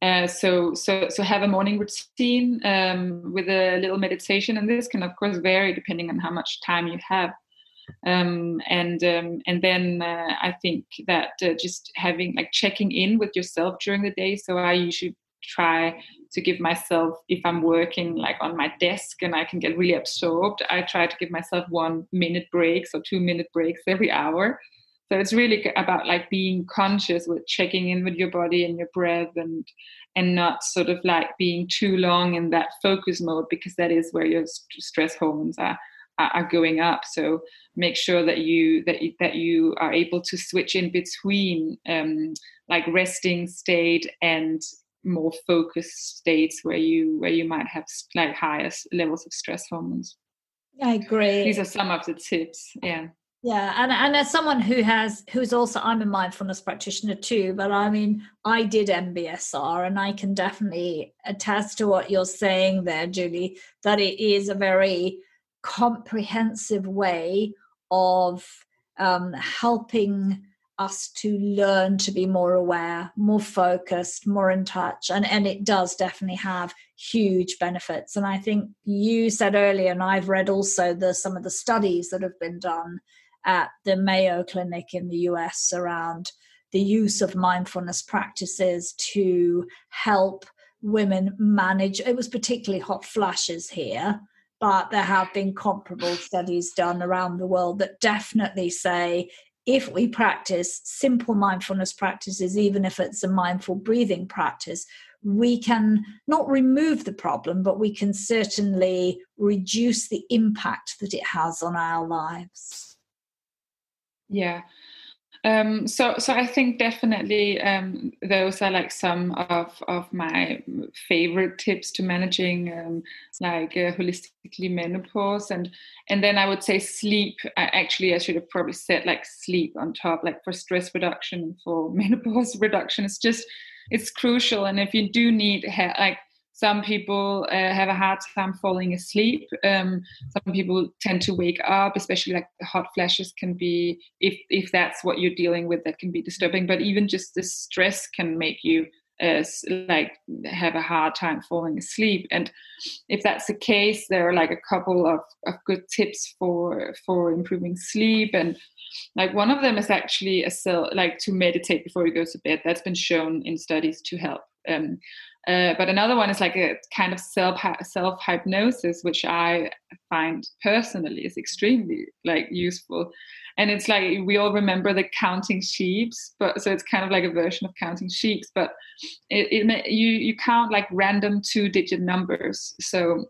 uh, 0.00 0.28
so 0.28 0.74
so 0.74 1.08
so 1.08 1.22
have 1.24 1.42
a 1.42 1.48
morning 1.48 1.78
routine 1.78 2.60
um, 2.64 3.32
with 3.32 3.48
a 3.48 3.78
little 3.80 3.98
meditation, 3.98 4.56
and 4.56 4.68
this 4.68 4.86
can 4.86 5.02
of 5.02 5.16
course 5.16 5.38
vary 5.38 5.74
depending 5.74 6.08
on 6.08 6.18
how 6.18 6.30
much 6.30 6.60
time 6.60 6.86
you 6.86 6.98
have. 7.06 7.32
Um, 8.06 8.60
and 8.68 9.02
um, 9.02 9.40
and 9.46 9.60
then 9.60 10.02
uh, 10.02 10.34
I 10.40 10.54
think 10.62 10.84
that 11.08 11.30
uh, 11.42 11.54
just 11.60 11.90
having 11.96 12.34
like 12.36 12.52
checking 12.52 12.92
in 12.92 13.18
with 13.18 13.30
yourself 13.34 13.76
during 13.84 14.02
the 14.02 14.12
day. 14.12 14.36
So 14.36 14.56
I 14.58 14.74
usually 14.74 15.16
try 15.42 15.98
to 16.32 16.40
give 16.40 16.60
myself 16.60 17.18
if 17.28 17.40
i'm 17.44 17.62
working 17.62 18.14
like 18.16 18.36
on 18.40 18.56
my 18.56 18.72
desk 18.80 19.22
and 19.22 19.34
i 19.34 19.44
can 19.44 19.58
get 19.58 19.78
really 19.78 19.94
absorbed 19.94 20.62
i 20.70 20.82
try 20.82 21.06
to 21.06 21.16
give 21.18 21.30
myself 21.30 21.64
one 21.68 22.06
minute 22.12 22.46
breaks 22.50 22.90
or 22.94 23.00
two 23.00 23.20
minute 23.20 23.48
breaks 23.52 23.82
every 23.86 24.10
hour. 24.10 24.60
So 25.10 25.18
it's 25.18 25.32
really 25.32 25.72
about 25.76 26.06
like 26.06 26.28
being 26.28 26.66
conscious 26.66 27.26
with 27.26 27.46
checking 27.46 27.88
in 27.88 28.04
with 28.04 28.14
your 28.14 28.30
body 28.30 28.64
and 28.64 28.78
your 28.78 28.88
breath 28.92 29.30
and 29.36 29.66
and 30.16 30.34
not 30.34 30.62
sort 30.62 30.90
of 30.90 30.98
like 31.04 31.28
being 31.38 31.68
too 31.70 31.96
long 31.96 32.34
in 32.34 32.50
that 32.50 32.68
focus 32.82 33.20
mode 33.20 33.46
because 33.48 33.74
that 33.76 33.90
is 33.90 34.12
where 34.12 34.26
your 34.26 34.44
stress 34.46 35.16
hormones 35.16 35.56
are 35.58 35.78
are 36.18 36.48
going 36.50 36.80
up. 36.80 37.02
So 37.04 37.40
make 37.76 37.96
sure 37.96 38.26
that 38.26 38.38
you 38.38 38.84
that 38.84 39.00
you, 39.00 39.14
that 39.20 39.36
you 39.36 39.74
are 39.78 39.92
able 39.92 40.20
to 40.22 40.36
switch 40.36 40.74
in 40.74 40.90
between 40.90 41.78
um, 41.88 42.34
like 42.68 42.86
resting 42.88 43.46
state 43.46 44.10
and 44.20 44.60
more 45.04 45.32
focused 45.46 46.18
states 46.18 46.60
where 46.62 46.76
you 46.76 47.18
where 47.18 47.30
you 47.30 47.46
might 47.46 47.66
have 47.66 47.84
like 48.14 48.34
higher 48.34 48.70
levels 48.92 49.26
of 49.26 49.32
stress 49.32 49.66
hormones. 49.70 50.16
I 50.82 50.94
agree 50.94 51.44
these 51.44 51.58
are 51.58 51.64
some 51.64 51.90
of 51.90 52.04
the 52.06 52.14
tips 52.14 52.72
yeah. 52.82 53.08
Yeah 53.42 53.72
and, 53.76 53.92
and 53.92 54.16
as 54.16 54.30
someone 54.30 54.60
who 54.60 54.82
has 54.82 55.24
who's 55.30 55.52
also 55.52 55.80
i'm 55.82 56.02
a 56.02 56.06
mindfulness 56.06 56.60
practitioner 56.60 57.14
too 57.14 57.52
but 57.54 57.72
i 57.72 57.90
mean 57.90 58.22
i 58.44 58.62
did 58.62 58.88
mbsr 58.88 59.86
and 59.86 59.98
i 59.98 60.12
can 60.12 60.34
definitely 60.34 61.14
attest 61.24 61.78
to 61.78 61.86
what 61.86 62.10
you're 62.10 62.24
saying 62.24 62.84
there 62.84 63.06
julie 63.06 63.58
that 63.82 64.00
it 64.00 64.22
is 64.22 64.48
a 64.48 64.54
very 64.54 65.18
comprehensive 65.62 66.86
way 66.86 67.52
of 67.90 68.46
um, 68.98 69.32
helping 69.32 70.44
us 70.78 71.08
to 71.08 71.38
learn 71.38 71.98
to 71.98 72.12
be 72.12 72.26
more 72.26 72.54
aware, 72.54 73.12
more 73.16 73.40
focused, 73.40 74.26
more 74.26 74.50
in 74.50 74.64
touch. 74.64 75.10
And, 75.10 75.26
and 75.26 75.46
it 75.46 75.64
does 75.64 75.96
definitely 75.96 76.36
have 76.36 76.74
huge 76.96 77.58
benefits. 77.58 78.16
And 78.16 78.26
I 78.26 78.38
think 78.38 78.70
you 78.84 79.30
said 79.30 79.54
earlier, 79.54 79.90
and 79.90 80.02
I've 80.02 80.28
read 80.28 80.48
also 80.48 80.94
the 80.94 81.14
some 81.14 81.36
of 81.36 81.42
the 81.42 81.50
studies 81.50 82.10
that 82.10 82.22
have 82.22 82.38
been 82.40 82.60
done 82.60 83.00
at 83.44 83.70
the 83.84 83.96
Mayo 83.96 84.44
Clinic 84.44 84.94
in 84.94 85.08
the 85.08 85.18
US 85.30 85.72
around 85.74 86.32
the 86.72 86.80
use 86.80 87.22
of 87.22 87.34
mindfulness 87.34 88.02
practices 88.02 88.92
to 89.12 89.66
help 89.88 90.44
women 90.80 91.34
manage 91.38 92.00
it 92.00 92.14
was 92.14 92.28
particularly 92.28 92.80
hot 92.80 93.04
flashes 93.04 93.68
here 93.68 94.20
but 94.60 94.90
there 94.90 95.02
have 95.02 95.32
been 95.32 95.54
comparable 95.54 96.14
studies 96.16 96.72
done 96.72 97.02
around 97.02 97.38
the 97.38 97.46
world 97.46 97.78
that 97.78 98.00
definitely 98.00 98.70
say 98.70 99.30
if 99.68 99.92
we 99.92 100.08
practice 100.08 100.80
simple 100.82 101.34
mindfulness 101.34 101.92
practices, 101.92 102.56
even 102.56 102.86
if 102.86 102.98
it's 102.98 103.22
a 103.22 103.28
mindful 103.28 103.74
breathing 103.74 104.26
practice, 104.26 104.86
we 105.22 105.60
can 105.60 106.02
not 106.26 106.48
remove 106.48 107.04
the 107.04 107.12
problem, 107.12 107.62
but 107.62 107.78
we 107.78 107.94
can 107.94 108.14
certainly 108.14 109.20
reduce 109.36 110.08
the 110.08 110.24
impact 110.30 110.96
that 111.00 111.12
it 111.12 111.22
has 111.22 111.62
on 111.62 111.76
our 111.76 112.06
lives. 112.06 112.96
Yeah, 114.30 114.62
um, 115.44 115.86
so, 115.86 116.14
so 116.18 116.32
I 116.32 116.46
think 116.46 116.78
definitely 116.78 117.60
um, 117.60 118.12
those 118.22 118.60
are 118.60 118.70
like 118.70 118.90
some 118.90 119.32
of 119.32 119.80
of 119.86 120.12
my 120.12 120.62
favorite 121.08 121.58
tips 121.58 121.92
to 121.92 122.02
managing 122.02 122.72
um, 122.72 123.02
like 123.40 123.72
uh, 123.76 123.92
holistically 123.92 124.70
menopause, 124.70 125.50
and 125.50 125.70
and 126.08 126.24
then 126.24 126.38
I 126.38 126.46
would 126.48 126.64
say 126.64 126.80
sleep. 126.80 127.36
I 127.56 127.64
actually, 127.66 128.14
I 128.14 128.18
should 128.18 128.34
have 128.34 128.50
probably 128.50 128.72
said 128.72 129.06
like 129.06 129.24
sleep 129.24 129.74
on 129.78 129.92
top, 129.92 130.22
like 130.24 130.42
for 130.42 130.52
stress 130.52 130.92
reduction, 130.92 131.56
for 131.62 131.90
menopause 131.94 132.58
reduction. 132.58 133.04
It's 133.04 133.18
just 133.18 133.46
it's 133.90 134.10
crucial, 134.10 134.64
and 134.64 134.80
if 134.80 134.92
you 134.92 135.10
do 135.10 135.30
need 135.30 135.64
like 135.98 136.18
some 136.58 136.82
people 136.82 137.46
uh, 137.52 137.72
have 137.72 137.88
a 137.88 137.94
hard 137.94 138.18
time 138.34 138.52
falling 138.52 138.92
asleep. 138.92 139.48
Um, 139.62 140.02
some 140.30 140.52
people 140.52 140.88
tend 141.00 141.22
to 141.22 141.32
wake 141.32 141.60
up, 141.64 141.94
especially 141.94 142.32
like 142.32 142.48
hot 142.62 142.88
flashes 142.96 143.32
can 143.38 143.54
be, 143.54 144.00
if 144.20 144.36
if 144.50 144.72
that's 144.72 145.04
what 145.04 145.20
you're 145.20 145.36
dealing 145.36 145.68
with, 145.68 145.84
that 145.84 146.00
can 146.00 146.10
be 146.10 146.20
disturbing. 146.20 146.66
But 146.66 146.80
even 146.80 147.06
just 147.06 147.36
the 147.36 147.44
stress 147.44 148.08
can 148.08 148.38
make 148.38 148.64
you 148.64 148.86
uh, 149.22 149.44
like 149.86 150.14
have 150.46 150.74
a 150.74 150.82
hard 150.82 151.14
time 151.14 151.42
falling 151.42 151.78
asleep. 151.78 152.26
And 152.32 152.50
if 153.08 153.22
that's 153.22 153.46
the 153.46 153.54
case, 153.54 154.06
there 154.10 154.28
are 154.28 154.34
like 154.34 154.50
a 154.50 154.68
couple 154.68 155.06
of, 155.06 155.20
of 155.46 155.54
good 155.64 155.82
tips 155.88 156.34
for 156.40 156.92
for 157.06 157.30
improving 157.30 157.76
sleep 157.76 158.30
and 158.34 158.58
like 159.14 159.32
one 159.32 159.52
of 159.52 159.62
them 159.62 159.78
is 159.78 159.90
actually 159.90 160.42
a 160.42 160.50
cell 160.50 160.90
like 160.92 161.18
to 161.18 161.30
meditate 161.30 161.84
before 161.84 162.06
you 162.06 162.14
go 162.14 162.24
to 162.24 162.38
bed 162.42 162.60
that's 162.64 162.80
been 162.80 162.94
shown 162.94 163.42
in 163.44 163.58
studies 163.58 164.00
to 164.00 164.16
help 164.16 164.40
um, 164.68 164.98
uh, 165.46 165.74
but 165.78 165.88
another 165.88 166.16
one 166.16 166.28
is 166.30 166.40
like 166.40 166.56
a 166.56 166.76
kind 166.94 167.12
of 167.12 167.20
self 167.20 167.60
self 167.82 168.20
hypnosis, 168.24 169.02
which 169.02 169.24
I 169.24 169.70
find 170.10 170.46
personally 170.62 171.24
is 171.24 171.36
extremely 171.36 172.06
like 172.24 172.48
useful. 172.50 173.10
And 173.56 173.70
it's 173.70 173.88
like 173.88 174.18
we 174.24 174.36
all 174.36 174.52
remember 174.52 174.92
the 174.92 175.04
counting 175.18 175.62
sheep, 175.62 176.12
but 176.38 176.60
so 176.60 176.70
it's 176.72 176.82
kind 176.82 177.04
of 177.04 177.10
like 177.10 177.24
a 177.24 177.30
version 177.30 177.66
of 177.66 177.74
counting 177.78 178.08
sheep. 178.08 178.42
But 178.54 178.72
it, 179.30 179.70
it 179.70 179.86
you 179.90 180.08
you 180.08 180.36
count 180.36 180.72
like 180.72 180.86
random 180.90 181.40
two 181.44 181.68
digit 181.68 182.00
numbers. 182.00 182.74
So 182.80 183.26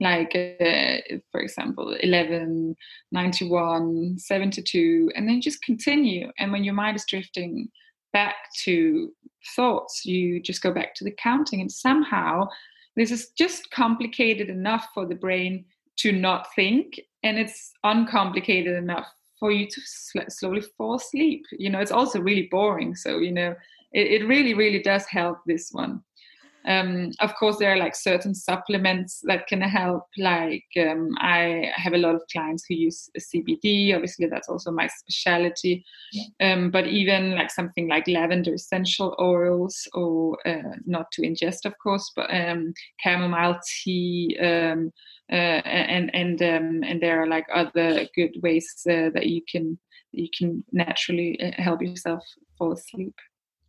like 0.00 0.34
uh, 0.34 1.16
for 1.30 1.40
example 1.40 1.94
11 2.00 2.74
91 3.12 4.18
72 4.18 5.12
and 5.14 5.28
then 5.28 5.40
just 5.40 5.62
continue 5.62 6.32
and 6.38 6.50
when 6.50 6.64
your 6.64 6.74
mind 6.74 6.96
is 6.96 7.04
drifting 7.08 7.68
back 8.14 8.36
to 8.64 9.12
thoughts 9.54 10.06
you 10.06 10.40
just 10.40 10.62
go 10.62 10.72
back 10.72 10.94
to 10.94 11.04
the 11.04 11.10
counting 11.10 11.60
and 11.60 11.70
somehow 11.70 12.48
this 12.96 13.10
is 13.10 13.28
just 13.36 13.70
complicated 13.70 14.48
enough 14.48 14.88
for 14.94 15.04
the 15.04 15.14
brain 15.14 15.64
to 15.96 16.12
not 16.12 16.46
think 16.54 16.98
and 17.22 17.38
it's 17.38 17.72
uncomplicated 17.84 18.74
enough 18.74 19.06
for 19.38 19.50
you 19.50 19.66
to 19.66 19.80
sl- 19.84 20.28
slowly 20.28 20.62
fall 20.78 20.94
asleep. 20.94 21.44
You 21.52 21.70
know 21.70 21.80
it's 21.80 21.90
also 21.90 22.20
really 22.20 22.48
boring 22.50 22.94
so 22.94 23.18
you 23.18 23.32
know 23.32 23.54
it, 23.92 24.22
it 24.22 24.26
really 24.26 24.54
really 24.54 24.80
does 24.80 25.04
help 25.06 25.38
this 25.46 25.70
one 25.72 26.02
um, 26.66 27.10
of 27.20 27.34
course, 27.34 27.58
there 27.58 27.72
are 27.72 27.78
like 27.78 27.94
certain 27.94 28.34
supplements 28.34 29.20
that 29.24 29.46
can 29.46 29.60
help. 29.60 30.04
Like 30.16 30.64
um, 30.78 31.10
I 31.18 31.70
have 31.74 31.92
a 31.92 31.98
lot 31.98 32.14
of 32.14 32.22
clients 32.32 32.64
who 32.66 32.74
use 32.74 33.10
CBD. 33.18 33.94
Obviously, 33.94 34.26
that's 34.26 34.48
also 34.48 34.70
my 34.70 34.88
specialty. 34.88 35.84
Yeah. 36.12 36.52
Um, 36.52 36.70
but 36.70 36.86
even 36.86 37.34
like 37.34 37.50
something 37.50 37.88
like 37.88 38.08
lavender 38.08 38.54
essential 38.54 39.14
oils, 39.20 39.86
or 39.92 40.38
uh, 40.46 40.76
not 40.86 41.10
to 41.12 41.22
ingest, 41.22 41.66
of 41.66 41.74
course, 41.82 42.10
but 42.16 42.32
um, 42.34 42.72
chamomile 43.02 43.60
tea. 43.82 44.36
Um, 44.40 44.90
uh, 45.32 45.62
and 45.64 46.14
and 46.14 46.42
um, 46.42 46.82
and 46.84 47.00
there 47.00 47.22
are 47.22 47.26
like 47.26 47.46
other 47.52 48.06
good 48.14 48.36
ways 48.42 48.70
uh, 48.88 49.08
that 49.14 49.26
you 49.26 49.40
can 49.50 49.78
you 50.12 50.28
can 50.36 50.62
naturally 50.72 51.40
uh, 51.42 51.62
help 51.62 51.82
yourself 51.82 52.22
fall 52.58 52.72
asleep. 52.72 53.14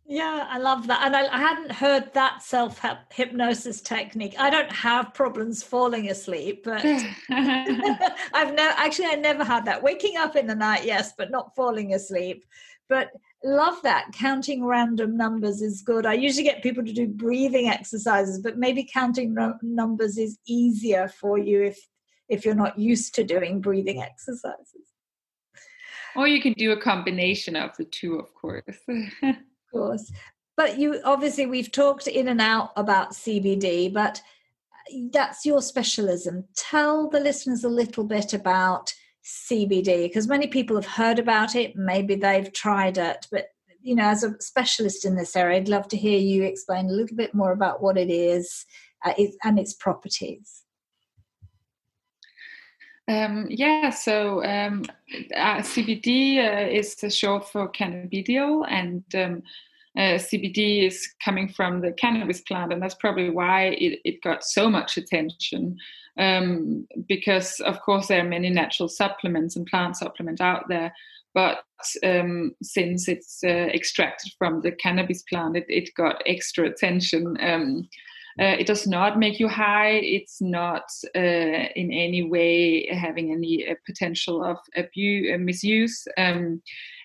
Yeah, 0.08 0.46
I 0.48 0.58
love 0.58 0.86
that. 0.86 1.04
And 1.04 1.16
I, 1.16 1.26
I 1.26 1.38
hadn't 1.38 1.72
heard 1.72 2.12
that 2.14 2.40
self 2.42 2.80
hypnosis 3.12 3.80
technique. 3.80 4.36
I 4.38 4.50
don't 4.50 4.70
have 4.70 5.12
problems 5.14 5.64
falling 5.64 6.10
asleep, 6.10 6.62
but 6.64 6.84
I've 7.30 8.54
never 8.54 8.74
actually 8.76 9.06
I 9.06 9.16
never 9.16 9.42
had 9.42 9.64
that. 9.64 9.82
Waking 9.82 10.16
up 10.16 10.36
in 10.36 10.46
the 10.46 10.54
night, 10.54 10.84
yes, 10.84 11.12
but 11.18 11.32
not 11.32 11.56
falling 11.56 11.94
asleep. 11.94 12.44
But 12.88 13.10
love 13.42 13.82
that. 13.82 14.12
Counting 14.12 14.64
random 14.64 15.16
numbers 15.16 15.60
is 15.60 15.82
good. 15.82 16.06
I 16.06 16.14
usually 16.14 16.44
get 16.44 16.62
people 16.62 16.84
to 16.84 16.92
do 16.92 17.08
breathing 17.08 17.68
exercises, 17.68 18.38
but 18.38 18.58
maybe 18.58 18.88
counting 18.92 19.36
r- 19.36 19.58
numbers 19.60 20.18
is 20.18 20.38
easier 20.46 21.08
for 21.08 21.36
you 21.36 21.64
if 21.64 21.78
if 22.28 22.44
you're 22.44 22.54
not 22.54 22.78
used 22.78 23.14
to 23.16 23.24
doing 23.24 23.60
breathing 23.60 24.02
exercises. 24.02 24.86
Or 26.14 26.28
you 26.28 26.40
can 26.40 26.52
do 26.52 26.70
a 26.70 26.80
combination 26.80 27.56
of 27.56 27.76
the 27.76 27.84
two, 27.84 28.18
of 28.18 28.32
course 28.34 28.64
course. 29.76 30.12
But 30.56 30.78
you 30.78 31.00
obviously 31.04 31.46
we've 31.46 31.70
talked 31.70 32.06
in 32.06 32.28
and 32.28 32.40
out 32.40 32.70
about 32.76 33.12
CBD, 33.12 33.92
but 33.92 34.20
that's 35.12 35.44
your 35.44 35.60
specialism. 35.60 36.44
Tell 36.56 37.08
the 37.08 37.20
listeners 37.20 37.64
a 37.64 37.68
little 37.68 38.04
bit 38.04 38.32
about 38.32 38.94
CBD 39.24 40.04
because 40.04 40.28
many 40.28 40.46
people 40.46 40.76
have 40.76 40.86
heard 40.86 41.18
about 41.18 41.54
it, 41.54 41.76
maybe 41.76 42.14
they've 42.14 42.52
tried 42.52 42.96
it, 42.96 43.26
but 43.30 43.48
you 43.86 43.94
know, 43.94 44.04
as 44.04 44.24
a 44.24 44.34
specialist 44.40 45.04
in 45.04 45.14
this 45.14 45.36
area, 45.36 45.58
I'd 45.58 45.68
love 45.68 45.86
to 45.88 45.96
hear 45.96 46.18
you 46.18 46.42
explain 46.42 46.86
a 46.86 46.92
little 46.92 47.16
bit 47.16 47.34
more 47.34 47.52
about 47.52 47.80
what 47.80 47.96
it 47.96 48.10
is 48.10 48.66
uh, 49.04 49.12
and 49.44 49.60
its 49.60 49.74
properties. 49.74 50.62
Um, 53.08 53.46
yeah, 53.48 53.90
so 53.90 54.44
um, 54.44 54.84
uh, 55.36 55.58
CBD 55.58 56.38
uh, 56.38 56.68
is 56.68 56.96
short 57.14 57.48
for 57.48 57.70
cannabidiol, 57.70 58.66
and 58.68 59.04
um, 59.14 59.42
uh, 59.96 60.18
CBD 60.18 60.86
is 60.86 61.08
coming 61.24 61.48
from 61.48 61.80
the 61.80 61.92
cannabis 61.92 62.40
plant, 62.42 62.72
and 62.72 62.82
that's 62.82 62.94
probably 62.94 63.30
why 63.30 63.68
it, 63.78 64.00
it 64.04 64.22
got 64.22 64.44
so 64.44 64.68
much 64.68 64.96
attention. 64.96 65.78
Um, 66.18 66.86
because, 67.08 67.60
of 67.60 67.80
course, 67.80 68.08
there 68.08 68.24
are 68.24 68.28
many 68.28 68.50
natural 68.50 68.88
supplements 68.88 69.56
and 69.56 69.66
plant 69.66 69.96
supplements 69.96 70.40
out 70.40 70.64
there, 70.68 70.94
but 71.34 71.58
um, 72.04 72.54
since 72.62 73.08
it's 73.08 73.44
uh, 73.44 73.48
extracted 73.48 74.32
from 74.38 74.62
the 74.62 74.72
cannabis 74.72 75.22
plant, 75.22 75.56
it, 75.56 75.66
it 75.68 75.90
got 75.94 76.22
extra 76.24 76.66
attention. 76.66 77.36
Um, 77.40 77.88
uh, 78.38 78.56
it 78.58 78.66
does 78.66 78.86
not 78.86 79.18
make 79.18 79.40
you 79.40 79.48
high. 79.48 79.92
It's 79.92 80.42
not 80.42 80.84
uh, 81.14 81.18
in 81.18 81.90
any 81.90 82.22
way 82.22 82.86
having 82.86 83.32
any 83.32 83.66
uh, 83.66 83.74
potential 83.86 84.44
of 84.44 84.58
abuse, 84.76 85.32
uh, 85.34 85.38
misuse. 85.38 86.06
Um, 86.18 86.60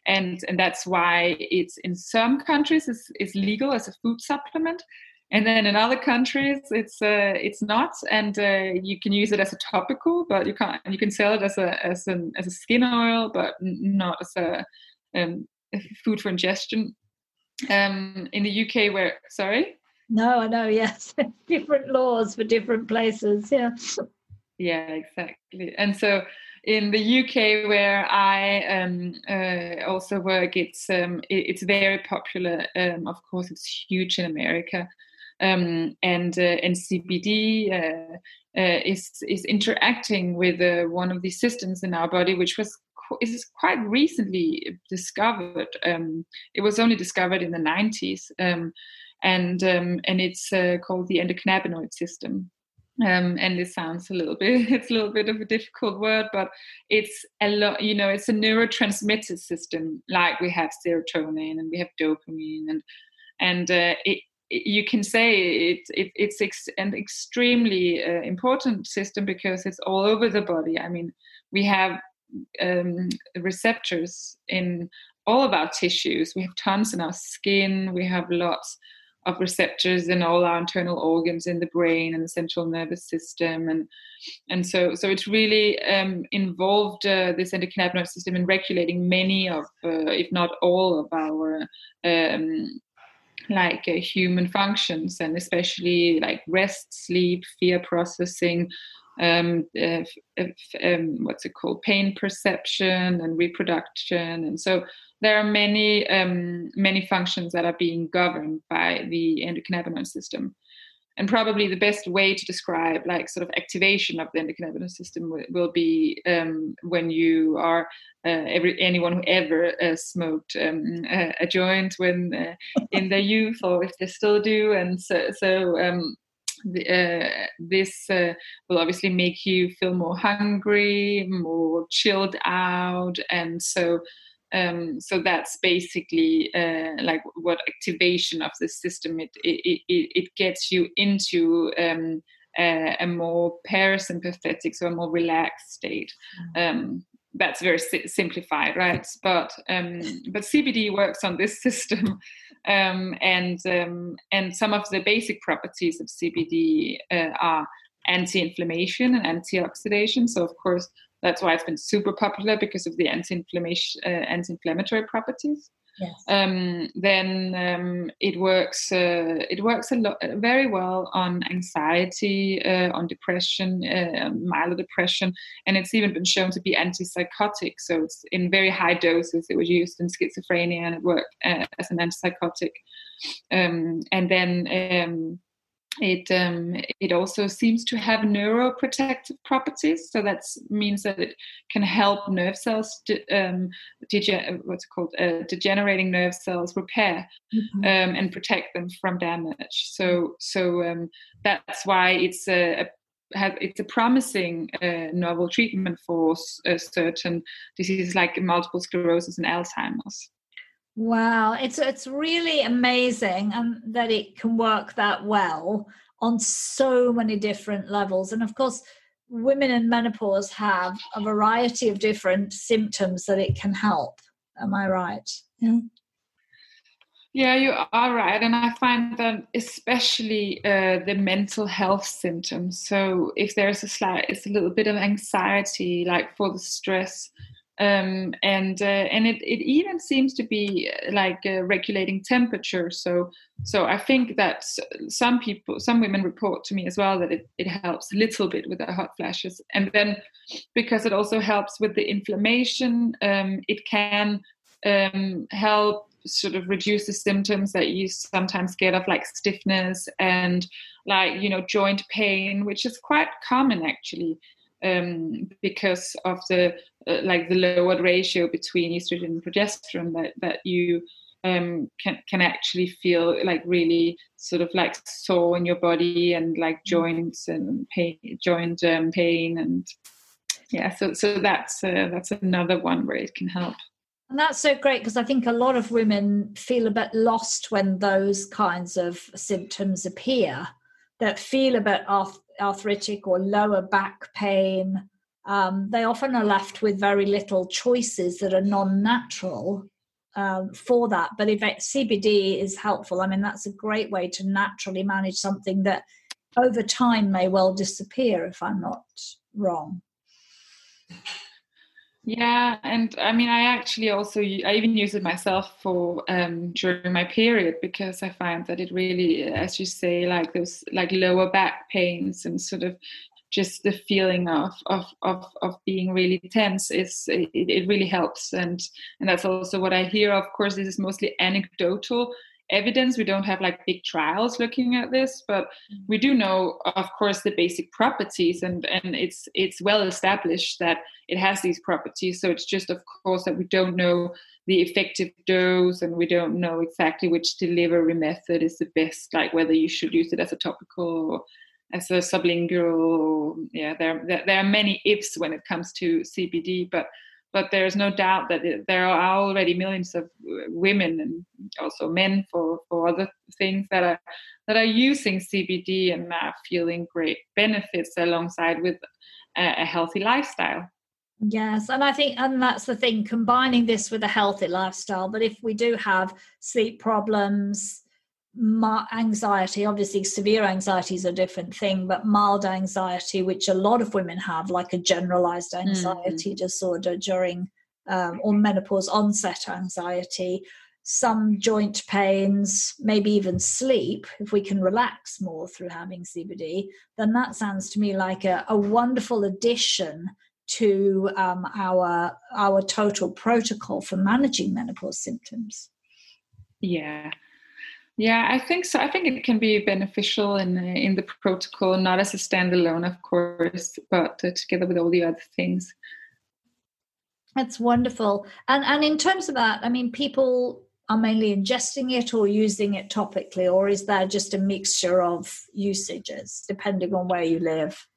and, 0.06 0.44
and 0.48 0.60
that's 0.60 0.86
why 0.86 1.38
it's 1.40 1.78
in 1.80 1.96
some 1.96 2.42
countries 2.42 2.90
is, 2.90 3.10
is 3.20 3.34
legal 3.34 3.72
as 3.72 3.88
a 3.88 3.94
food 4.02 4.20
supplement. 4.20 4.84
And 5.34 5.48
then 5.48 5.66
in 5.66 5.78
other 5.78 5.96
countries, 5.96 6.60
it's 6.72 7.02
uh, 7.02 7.34
it's 7.38 7.62
not, 7.62 7.92
and 8.10 8.38
uh, 8.38 8.74
you 8.84 9.00
can 9.00 9.14
use 9.14 9.32
it 9.32 9.40
as 9.40 9.54
a 9.54 9.58
topical, 9.58 10.26
but 10.28 10.46
you 10.46 10.54
can't. 10.54 10.82
You 10.86 10.98
can 10.98 11.10
sell 11.10 11.34
it 11.34 11.42
as 11.42 11.58
a 11.58 11.86
as 11.86 12.06
an 12.08 12.34
as 12.38 12.48
a 12.48 12.52
skin 12.52 12.84
oil, 12.84 13.32
but 13.34 13.54
not 13.62 14.18
as 14.20 14.34
a 14.36 14.66
um, 15.18 15.48
food 16.04 16.20
for 16.20 16.28
ingestion. 16.28 16.94
Um, 17.70 18.28
in 18.34 18.44
the 18.44 18.66
UK, 18.66 18.94
where 18.94 19.20
sorry, 19.30 19.78
no, 20.12 20.40
I 20.40 20.48
know. 20.48 20.68
Yes, 20.82 21.16
different 21.48 21.92
laws 21.92 22.36
for 22.36 22.44
different 22.44 22.88
places. 22.88 23.52
Yeah. 23.52 23.72
Yeah, 24.58 24.88
exactly. 24.90 25.74
And 25.78 25.98
so 25.98 26.22
in 26.64 26.92
the 26.92 27.20
UK, 27.22 27.68
where 27.68 28.06
I 28.12 28.64
um, 28.66 29.16
uh, 29.28 29.90
also 29.90 30.20
work, 30.20 30.56
it's 30.56 30.90
um, 30.90 31.22
it, 31.30 31.50
it's 31.50 31.64
very 31.64 32.00
popular. 32.00 32.68
Um, 32.76 33.08
of 33.08 33.18
course, 33.30 33.50
it's 33.50 33.86
huge 33.90 34.20
in 34.20 34.26
America, 34.26 34.88
um, 35.40 35.96
and 36.04 36.38
uh, 36.38 36.58
and 36.64 36.76
CBD 36.76 37.72
uh, 37.74 38.16
uh, 38.60 38.80
is 38.86 39.12
is 39.28 39.46
interacting 39.46 40.36
with 40.36 40.62
uh, 40.62 40.88
one 40.90 41.12
of 41.12 41.24
the 41.24 41.32
systems 41.32 41.82
in 41.82 41.96
our 41.96 42.08
body, 42.10 42.36
which 42.36 42.60
was 42.60 42.78
is 43.20 43.46
quite 43.60 43.80
recently 43.80 44.80
discovered. 44.90 45.68
Um, 45.84 46.26
it 46.54 46.62
was 46.62 46.80
only 46.80 46.96
discovered 46.96 47.42
in 47.42 47.52
the 47.52 47.58
90s, 47.58 48.32
um, 48.40 48.72
and 49.24 49.64
um, 49.64 50.00
and 50.06 50.20
it's 50.20 50.52
uh, 50.52 50.78
called 50.84 51.08
the 51.08 51.20
endocannabinoid 51.20 51.94
system. 51.94 52.50
Um, 53.02 53.38
and 53.40 53.58
it 53.60 53.70
sounds 53.70 54.12
a 54.12 54.14
little 54.14 54.36
bit 54.36 54.70
it's 54.72 54.92
a 54.92 54.94
little 54.94 55.12
bit 55.12 55.30
of 55.30 55.38
a 55.38 55.46
difficult 55.46 56.00
word 56.00 56.28
but 56.34 56.50
it's 56.90 57.26
a 57.42 57.50
lot 57.50 57.82
you 57.82 57.96
know 57.96 58.10
it's 58.10 58.30
a 58.30 58.34
neurotransmitter 58.34 59.40
system. 59.40 60.04
Like 60.10 60.40
we 60.40 60.50
have 60.52 60.72
serotonin 60.86 61.60
and 61.60 61.72
we 61.72 61.80
have 61.80 61.88
dopamine 62.00 62.70
and 62.70 62.84
and 63.40 63.72
uh, 63.72 63.96
it, 64.06 64.20
you 64.50 64.86
can 64.86 65.04
say 65.04 65.72
it, 65.72 65.80
it 65.90 66.12
it's 66.16 66.42
ex- 66.42 66.70
an 66.78 66.94
extremely 66.94 68.04
uh, 68.04 68.22
important 68.22 68.86
system 68.86 69.26
because 69.26 69.66
it's 69.66 69.80
all 69.80 70.04
over 70.04 70.30
the 70.30 70.42
body. 70.42 70.78
I 70.78 70.90
mean 70.90 71.14
we 71.52 71.66
have 71.66 72.00
um, 72.62 73.10
receptors 73.38 74.38
in 74.48 74.90
all 75.28 75.44
of 75.44 75.54
our 75.54 75.70
tissues. 75.70 76.34
We 76.36 76.44
have 76.44 76.56
tons 76.56 76.94
in 76.94 77.02
our 77.02 77.14
skin. 77.14 77.94
We 77.94 78.06
have 78.08 78.30
lots 78.30 78.78
of 79.26 79.40
receptors 79.40 80.08
in 80.08 80.24
all 80.24 80.44
our 80.44 80.58
internal 80.58 80.98
organs 80.98 81.46
in 81.46 81.60
the 81.60 81.68
brain 81.68 82.16
and 82.16 82.24
the 82.24 82.28
central 82.28 82.66
nervous 82.66 83.06
system. 83.06 83.70
And 83.70 83.88
and 84.50 84.66
so 84.66 84.96
so 84.96 85.10
it's 85.10 85.28
really 85.28 85.82
um, 85.84 86.24
involved 86.32 87.06
uh, 87.06 87.34
this 87.38 87.52
endocannabinoid 87.52 88.08
system 88.08 88.36
in 88.36 88.46
regulating 88.46 89.08
many 89.08 89.50
of 89.50 89.66
uh, 89.84 90.12
if 90.12 90.32
not 90.32 90.52
all 90.62 91.00
of 91.00 91.08
our 91.12 91.68
um, 92.04 92.82
like 93.50 93.84
uh, 93.88 93.94
human 93.94 94.48
functions 94.48 95.20
and 95.20 95.36
especially 95.36 96.20
like 96.20 96.42
rest 96.48 96.88
sleep 97.06 97.44
fear 97.60 97.80
processing 97.80 98.70
um, 99.20 99.68
um, 99.78 101.18
what's 101.24 101.46
it 101.46 101.54
called? 101.54 101.82
Pain 101.82 102.16
perception 102.16 103.22
and 103.22 103.38
reproduction. 103.38 104.46
And 104.46 104.60
so 104.60 104.84
there 105.22 105.38
are 105.38 105.44
many 105.44 106.08
um, 106.10 106.72
many 106.76 107.06
functions 107.06 107.54
that 107.54 107.66
are 107.66 107.78
being 107.78 108.08
governed 108.08 108.62
by 108.70 109.06
the 109.10 109.44
endocannabinoid 109.46 110.08
system. 110.08 110.56
And 111.18 111.28
probably 111.28 111.68
the 111.68 111.76
best 111.76 112.08
way 112.08 112.34
to 112.34 112.46
describe 112.46 113.02
like 113.06 113.30
sort 113.30 113.44
of 113.44 113.52
activation 113.58 114.20
of 114.20 114.30
the 114.34 114.40
endocannabinoid 114.40 114.90
system 114.90 115.30
will, 115.30 115.44
will 115.50 115.72
be 115.72 116.22
um, 116.26 116.74
when 116.84 117.12
you 117.12 117.58
are 117.58 117.88
uh, 118.26 118.46
every 118.48 118.82
anyone 118.82 119.14
who 119.14 119.24
ever 119.28 119.74
uh, 119.82 119.96
smoked 119.96 120.56
um, 120.56 121.04
a, 121.10 121.36
a, 121.42 121.48
joint 121.48 121.96
when 121.98 122.34
uh, 122.34 122.56
in 122.92 123.10
their 123.10 123.20
youth 123.20 123.58
or 123.62 123.84
if 123.84 123.92
they 124.00 124.08
still 124.08 124.42
do. 124.42 124.74
And 124.74 125.02
so 125.02 125.28
so 125.34 125.80
um, 125.80 126.16
the, 126.64 126.88
uh, 126.88 127.48
this 127.60 128.10
uh, 128.10 128.34
will 128.70 128.78
obviously 128.78 129.10
make 129.10 129.46
you 129.46 129.70
feel 129.80 129.94
more 129.94 130.18
hungry 130.18 131.28
more 131.30 131.86
chilled 131.90 132.36
out. 132.46 133.18
And 133.30 133.62
so 133.62 134.00
um, 134.54 135.00
so 135.00 135.22
that's 135.22 135.58
basically 135.62 136.54
uh, 136.54 137.02
like 137.02 137.22
what 137.36 137.60
activation 137.68 138.42
of 138.42 138.52
the 138.60 138.68
system 138.68 139.20
it 139.20 139.32
it, 139.44 139.82
it, 139.88 140.12
it 140.20 140.36
gets 140.36 140.72
you 140.72 140.88
into 140.96 141.72
um, 141.78 142.22
a, 142.60 142.98
a, 143.00 143.08
more 143.08 143.58
parasympathetic 143.70 144.76
so 144.76 144.88
a 144.88 144.92
more 144.92 145.10
relaxed 145.10 145.74
state. 145.74 146.14
Mm. 146.56 146.70
um, 146.70 147.06
that's 147.36 147.62
very 147.62 147.80
si- 147.80 148.08
simplified 148.08 148.76
right? 148.76 149.08
But 149.24 149.54
um, 149.70 150.02
but 150.32 150.44
cbd 150.44 150.94
works 150.94 151.24
on 151.24 151.38
this 151.38 151.62
system 151.64 152.20
um, 152.68 153.16
and 153.22 153.60
um, 153.66 154.18
and 154.32 154.56
some 154.56 154.74
of 154.74 154.84
the 154.90 155.00
basic 155.00 155.42
properties 155.42 156.02
of 156.02 156.08
cbd 156.08 156.98
uh, 157.10 157.30
are 157.40 157.68
anti-inflammation 158.08 159.16
and 159.16 159.42
antioxidation. 159.42 160.28
So 160.28 160.44
of 160.44 160.56
course 160.62 160.90
that's 161.22 161.42
why 161.42 161.54
it's 161.54 161.64
been 161.64 161.78
super 161.78 162.14
popular 162.14 162.58
because 162.58 162.88
of 162.88 162.98
the 162.98 163.08
anti-inflammation, 163.08 164.02
uh, 164.06 164.10
anti-inflammatory 164.10 165.04
properties. 165.08 165.70
Yes. 166.00 166.24
Um, 166.30 166.90
then 166.96 167.54
um, 167.56 168.12
it 168.22 168.40
works. 168.40 168.92
Uh, 168.92 169.44
it 169.50 169.62
works 169.64 169.92
a 169.92 169.96
lot, 169.96 170.18
very 170.38 170.68
well 170.68 171.10
on 171.14 171.44
anxiety, 171.52 172.64
uh, 172.64 172.92
on 172.94 173.08
depression, 173.08 173.84
uh, 173.84 174.30
mild 174.44 174.78
depression, 174.78 175.34
and 175.68 175.78
it's 175.78 175.94
even 175.94 176.14
been 176.14 176.26
shown 176.26 176.50
to 176.52 176.62
be 176.62 176.76
antipsychotic. 176.76 177.74
So 177.80 178.04
it's 178.04 178.24
in 178.32 178.50
very 178.50 178.70
high 178.70 178.94
doses. 178.94 179.48
It 179.50 179.58
was 179.58 179.70
used 179.70 180.00
in 180.00 180.08
schizophrenia, 180.08 180.82
and 180.82 180.96
it 180.96 181.04
worked 181.04 181.36
uh, 181.44 181.66
as 181.78 181.92
an 181.92 181.98
antipsychotic. 181.98 182.72
Um, 183.52 184.02
and 184.12 184.32
then 184.32 185.04
um, 185.04 185.40
it 186.00 186.32
um, 186.32 186.76
it 187.00 187.12
also 187.12 187.48
seems 187.48 187.84
to 187.86 187.98
have 187.98 188.22
neuroprotective 188.22 189.36
properties. 189.44 190.10
So 190.10 190.22
that 190.22 190.42
means 190.70 191.04
that 191.04 191.20
it 191.20 191.36
can 191.70 191.82
help 191.82 192.30
nerve 192.30 192.58
cells, 192.58 193.02
de- 193.06 193.26
um, 193.28 193.70
dege- 194.12 194.62
what's 194.64 194.86
it 194.86 194.90
called, 194.96 195.14
uh, 195.20 195.44
degenerating 195.50 196.10
nerve 196.10 196.34
cells 196.34 196.76
repair 196.78 197.28
mm-hmm. 197.54 197.80
um, 197.80 198.16
and 198.16 198.32
protect 198.32 198.74
them 198.74 198.88
from 199.02 199.18
damage. 199.18 199.90
So 199.92 200.36
so 200.40 200.82
um, 200.84 201.10
that's 201.44 201.86
why 201.86 202.12
it's 202.12 202.48
a, 202.48 202.82
a 202.82 202.86
have, 203.38 203.58
it's 203.60 203.80
a 203.80 203.86
promising 203.86 204.70
uh, 204.82 205.08
novel 205.14 205.50
treatment 205.50 206.00
for 206.06 206.36
uh, 206.66 206.78
certain 206.78 207.44
diseases 207.78 208.16
like 208.16 208.42
multiple 208.42 208.80
sclerosis 208.80 209.38
and 209.38 209.48
Alzheimer's. 209.48 210.30
Wow, 211.02 211.54
it's 211.54 211.80
it's 211.80 212.06
really 212.06 212.62
amazing 212.62 213.52
and 213.56 213.82
that 213.88 214.12
it 214.12 214.38
can 214.40 214.56
work 214.56 214.94
that 214.94 215.26
well 215.26 215.88
on 216.22 216.40
so 216.40 217.12
many 217.12 217.38
different 217.38 217.90
levels. 217.90 218.34
And 218.34 218.44
of 218.44 218.54
course, 218.54 218.84
women 219.28 219.72
in 219.72 219.90
menopause 219.90 220.52
have 220.52 220.96
a 221.16 221.22
variety 221.22 221.90
of 221.90 221.98
different 221.98 222.54
symptoms 222.54 223.26
that 223.26 223.40
it 223.40 223.60
can 223.60 223.74
help. 223.74 224.20
Am 224.62 224.76
I 224.76 224.88
right? 224.90 225.28
Yeah. 225.58 225.80
Yeah, 227.34 227.56
you 227.56 227.74
are 227.94 228.14
right. 228.14 228.44
And 228.44 228.56
I 228.56 228.72
find 228.76 229.18
that 229.18 229.48
especially 229.56 230.64
uh, 230.64 231.00
the 231.04 231.16
mental 231.16 231.66
health 231.66 232.06
symptoms. 232.06 232.86
So 232.88 233.32
if 233.36 233.56
there's 233.56 233.82
a 233.82 233.88
slight, 233.88 234.26
it's 234.30 234.46
a 234.46 234.50
little 234.50 234.70
bit 234.70 234.86
of 234.86 234.98
anxiety, 234.98 236.06
like 236.06 236.38
for 236.38 236.54
the 236.54 236.60
stress, 236.60 237.32
um, 237.82 238.36
and 238.44 238.80
uh, 238.80 238.86
and 238.86 239.26
it, 239.26 239.42
it 239.42 239.64
even 239.66 240.00
seems 240.00 240.36
to 240.36 240.44
be 240.44 240.92
uh, 240.92 241.12
like 241.12 241.40
uh, 241.48 241.64
regulating 241.64 242.24
temperature. 242.24 242.92
So 242.92 243.32
so 243.64 243.86
I 243.86 243.98
think 243.98 244.38
that 244.38 244.64
some 245.08 245.40
people, 245.40 245.80
some 245.80 246.00
women 246.00 246.22
report 246.22 246.64
to 246.66 246.76
me 246.76 246.86
as 246.86 246.96
well 246.96 247.18
that 247.20 247.32
it, 247.32 247.50
it 247.58 247.68
helps 247.68 248.14
a 248.14 248.18
little 248.18 248.48
bit 248.48 248.70
with 248.70 248.78
the 248.78 248.86
hot 248.86 249.18
flashes, 249.18 249.62
and 249.74 249.90
then 249.96 250.18
because 250.76 251.08
it 251.08 251.14
also 251.14 251.40
helps 251.40 251.80
with 251.80 251.96
the 251.96 252.08
inflammation, 252.08 253.14
um, 253.24 253.62
it 253.68 253.84
can 253.88 254.42
um, 254.86 255.48
help 255.50 256.08
sort 256.28 256.54
of 256.54 256.70
reduce 256.70 257.08
the 257.08 257.14
symptoms 257.14 257.72
that 257.72 257.88
you 257.88 258.08
sometimes 258.08 258.76
get 258.76 258.94
of 258.94 259.08
like 259.08 259.26
stiffness 259.26 260.08
and 260.20 260.68
like 261.08 261.42
you 261.42 261.50
know 261.50 261.62
joint 261.62 262.04
pain, 262.10 262.64
which 262.64 262.86
is 262.86 263.00
quite 263.00 263.30
common 263.50 263.84
actually 263.84 264.38
um, 264.84 265.50
because 265.62 266.16
of 266.26 266.40
the 266.50 266.74
uh, 267.08 267.22
like 267.24 267.50
the 267.50 267.56
lowered 267.56 268.02
ratio 268.02 268.48
between 268.48 269.00
estrogen 269.00 269.26
and 269.26 269.44
progesterone 269.44 270.14
that 270.14 270.34
that 270.42 270.60
you 270.66 271.02
um, 271.44 271.90
can 272.02 272.20
can 272.30 272.42
actually 272.42 272.88
feel 273.02 273.44
like 273.46 273.64
really 273.66 274.18
sort 274.38 274.62
of 274.62 274.70
like 274.74 274.96
sore 275.06 275.58
in 275.58 275.66
your 275.66 275.78
body 275.78 276.34
and 276.34 276.58
like 276.58 276.78
mm. 276.78 276.86
joints 276.86 277.48
and 277.48 277.88
pain, 277.90 278.18
joint 278.44 278.84
um, 278.84 279.12
pain 279.12 279.58
and 279.58 279.88
yeah. 280.70 280.96
So 280.96 281.14
so 281.14 281.40
that's 281.40 281.84
uh, 281.84 282.10
that's 282.12 282.32
another 282.32 282.80
one 282.80 283.06
where 283.06 283.18
it 283.18 283.36
can 283.36 283.48
help. 283.48 283.76
And 284.30 284.40
that's 284.40 284.60
so 284.60 284.76
great 284.76 285.02
because 285.02 285.18
I 285.18 285.24
think 285.24 285.46
a 285.46 285.52
lot 285.52 285.76
of 285.76 285.92
women 285.92 286.54
feel 286.56 286.88
a 286.88 286.92
bit 286.92 287.10
lost 287.14 287.70
when 287.70 288.00
those 288.00 288.46
kinds 288.46 288.96
of 288.96 289.20
symptoms 289.36 290.06
appear. 290.06 290.68
That 291.20 291.38
feel 291.38 291.76
a 291.76 291.82
bit 291.82 292.02
arth- 292.08 292.40
arthritic 292.62 293.28
or 293.28 293.40
lower 293.40 293.82
back 293.82 294.34
pain, 294.34 295.10
um, 295.46 295.90
they 295.90 296.04
often 296.04 296.36
are 296.36 296.46
left 296.46 296.82
with 296.82 297.00
very 297.00 297.26
little 297.26 297.66
choices 297.66 298.38
that 298.40 298.54
are 298.54 298.62
non-natural 298.62 299.86
um, 300.36 300.74
for 300.74 301.10
that. 301.10 301.32
But 301.38 301.50
if 301.50 301.60
CBD 301.60 302.62
is 302.62 302.78
helpful, 302.78 303.22
I 303.22 303.28
mean 303.28 303.42
that's 303.42 303.66
a 303.66 303.74
great 303.74 304.12
way 304.12 304.30
to 304.30 304.48
naturally 304.48 305.04
manage 305.04 305.36
something 305.36 305.84
that 305.84 306.04
over 306.58 306.84
time 306.84 307.32
may 307.32 307.48
well 307.48 307.74
disappear. 307.74 308.46
If 308.46 308.62
I'm 308.62 308.82
not 308.82 309.04
wrong. 309.56 310.02
Yeah, 312.24 312.78
and 312.84 313.16
I 313.20 313.32
mean, 313.32 313.50
I 313.50 313.62
actually 313.76 314.12
also 314.12 314.42
I 314.42 314.74
even 314.76 314.96
use 314.96 315.16
it 315.16 315.24
myself 315.24 315.82
for 315.82 316.24
um, 316.30 316.72
during 316.74 317.12
my 317.14 317.24
period 317.24 317.76
because 317.82 318.22
I 318.22 318.30
find 318.30 318.66
that 318.68 318.80
it 318.80 318.92
really, 318.92 319.44
as 319.44 319.80
you 319.80 319.88
say, 319.88 320.28
like 320.28 320.54
those 320.54 320.84
like 320.94 321.12
lower 321.12 321.50
back 321.50 321.90
pains 321.90 322.46
and 322.46 322.62
sort 322.62 322.84
of 322.84 322.96
just 323.50 323.82
the 323.84 323.92
feeling 323.92 324.48
of 324.48 324.72
of 324.86 325.06
of, 325.24 325.46
of 325.64 325.76
being 325.86 326.14
really 326.14 326.40
tense 326.52 326.92
is 326.92 327.26
it, 327.28 327.50
it 327.54 327.88
really 327.88 328.08
helps 328.08 328.54
and 328.54 328.80
and 329.20 329.28
that's 329.28 329.44
also 329.46 329.80
what 329.80 329.92
I 329.94 330.04
hear. 330.04 330.32
Of 330.32 330.46
course, 330.56 330.76
this 330.76 330.88
is 330.88 331.00
mostly 331.00 331.34
anecdotal 331.40 332.36
evidence. 332.72 333.18
We 333.18 333.24
don't 333.24 333.44
have 333.44 333.62
like 333.62 333.86
big 333.86 334.04
trials 334.04 334.60
looking 334.60 334.96
at 334.96 335.12
this, 335.12 335.44
but 335.48 335.66
mm-hmm. 335.66 336.04
we 336.08 336.18
do 336.18 336.34
know, 336.34 336.80
of 336.96 337.10
course, 337.18 337.42
the 337.42 337.54
basic 337.56 337.92
properties, 337.92 338.64
and 338.64 338.86
and 338.86 339.16
it's 339.16 339.48
it's 339.54 339.82
well 339.82 340.02
established 340.02 340.80
that 340.80 341.00
it 341.28 341.38
has 341.38 341.62
these 341.62 341.80
properties. 341.80 342.42
So 342.42 342.50
it's 342.50 342.66
just, 342.66 342.90
of 342.90 343.02
course, 343.24 343.44
that 343.44 343.58
we 343.58 343.66
don't 343.66 343.96
know 343.96 344.34
the 344.68 344.82
effective 344.82 345.32
dose, 345.46 346.02
and 346.02 346.16
we 346.16 346.26
don't 346.26 346.60
know 346.60 346.80
exactly 346.80 347.28
which 347.28 347.58
delivery 347.58 348.14
method 348.14 348.64
is 348.64 348.78
the 348.78 348.92
best, 348.96 349.34
like 349.34 349.54
whether 349.54 349.74
you 349.74 349.90
should 349.90 350.14
use 350.14 350.34
it 350.34 350.40
as 350.40 350.52
a 350.52 350.58
topical 350.58 351.32
or 351.32 351.44
as 351.94 352.10
a 352.10 352.16
sublingual. 352.16 353.68
Yeah, 353.72 353.96
there 353.98 354.24
there 354.46 354.60
are 354.60 354.64
many 354.64 355.02
ifs 355.06 355.38
when 355.38 355.54
it 355.54 355.62
comes 355.68 355.92
to 355.94 356.22
CBD, 356.22 356.90
but 356.90 357.08
but 357.54 357.70
there's 357.72 357.96
no 357.96 358.10
doubt 358.10 358.50
that 358.50 358.62
there 358.88 359.06
are 359.06 359.38
already 359.38 359.74
millions 359.74 360.16
of 360.16 360.30
women 360.68 361.20
and 361.20 361.46
also 361.80 362.10
men 362.10 362.46
for, 362.52 362.80
for 362.90 363.08
other 363.08 363.28
things 363.58 363.88
that 363.92 364.04
are 364.04 364.20
that 364.68 364.78
are 364.78 364.86
using 364.86 365.40
CBD 365.40 366.14
and 366.14 366.32
are 366.32 366.54
feeling 366.70 367.08
great 367.14 367.40
benefits 367.56 368.12
alongside 368.18 368.82
with 368.82 368.98
a, 369.58 369.82
a 369.82 369.86
healthy 369.86 370.20
lifestyle. 370.20 370.88
Yes, 371.40 371.90
and 371.90 372.04
I 372.04 372.12
think, 372.14 372.40
and 372.40 372.62
that's 372.62 372.86
the 372.86 372.96
thing, 372.96 373.24
combining 373.26 373.88
this 373.88 374.12
with 374.12 374.24
a 374.24 374.28
healthy 374.28 374.68
lifestyle. 374.68 375.28
But 375.28 375.42
if 375.42 375.58
we 375.64 375.74
do 375.74 375.96
have 375.96 376.36
sleep 376.60 377.00
problems, 377.00 378.04
anxiety 379.14 379.86
obviously 379.86 380.24
severe 380.24 380.64
anxiety 380.64 381.16
is 381.16 381.26
a 381.26 381.32
different 381.32 381.74
thing 381.74 382.06
but 382.06 382.26
mild 382.26 382.66
anxiety 382.66 383.42
which 383.42 383.70
a 383.70 383.74
lot 383.74 384.02
of 384.02 384.14
women 384.14 384.38
have 384.38 384.70
like 384.70 384.92
a 384.92 384.98
generalized 384.98 385.74
anxiety 385.74 386.54
mm. 386.54 386.58
disorder 386.58 387.16
during 387.16 387.70
um, 388.10 388.42
or 388.44 388.54
menopause 388.54 389.08
onset 389.08 389.70
anxiety 389.70 390.62
some 391.04 391.58
joint 391.60 392.04
pains 392.08 392.94
maybe 393.00 393.32
even 393.32 393.58
sleep 393.58 394.28
if 394.40 394.52
we 394.52 394.62
can 394.62 394.82
relax 394.82 395.40
more 395.40 395.68
through 395.68 395.90
having 395.90 396.24
cbd 396.24 396.88
then 397.18 397.32
that 397.32 397.56
sounds 397.56 397.90
to 397.90 398.00
me 398.00 398.16
like 398.16 398.44
a, 398.44 398.66
a 398.68 398.78
wonderful 398.78 399.46
addition 399.46 400.28
to 400.68 401.30
um, 401.38 401.66
our 401.76 402.38
our 402.56 402.82
total 402.82 403.32
protocol 403.32 404.02
for 404.02 404.18
managing 404.18 404.74
menopause 404.74 405.20
symptoms 405.20 405.90
yeah 406.82 407.32
yeah, 408.18 408.48
I 408.50 408.60
think 408.60 408.86
so. 408.86 409.00
I 409.00 409.10
think 409.10 409.28
it 409.28 409.44
can 409.44 409.60
be 409.60 409.80
beneficial 409.80 410.58
in 410.58 410.78
in 410.78 411.16
the 411.16 411.24
protocol, 411.42 411.98
not 411.98 412.20
as 412.20 412.34
a 412.34 412.38
standalone, 412.38 413.08
of 413.08 413.22
course, 413.22 413.98
but 414.10 414.40
uh, 414.44 414.52
together 414.56 414.86
with 414.86 414.98
all 414.98 415.10
the 415.10 415.24
other 415.24 415.42
things. 415.56 415.94
That's 417.56 417.80
wonderful. 417.80 418.46
And 418.68 418.84
and 418.84 419.04
in 419.04 419.18
terms 419.18 419.50
of 419.50 419.56
that, 419.56 419.80
I 419.84 419.90
mean, 419.90 420.12
people 420.12 420.84
are 421.10 421.18
mainly 421.18 421.56
ingesting 421.56 422.12
it 422.12 422.34
or 422.34 422.48
using 422.48 422.94
it 422.94 423.10
topically, 423.10 423.72
or 423.72 423.90
is 423.90 424.06
there 424.06 424.28
just 424.28 424.54
a 424.54 424.58
mixture 424.58 425.22
of 425.22 425.66
usages 425.74 426.64
depending 426.68 427.14
on 427.14 427.28
where 427.28 427.44
you 427.44 427.60
live? 427.60 428.08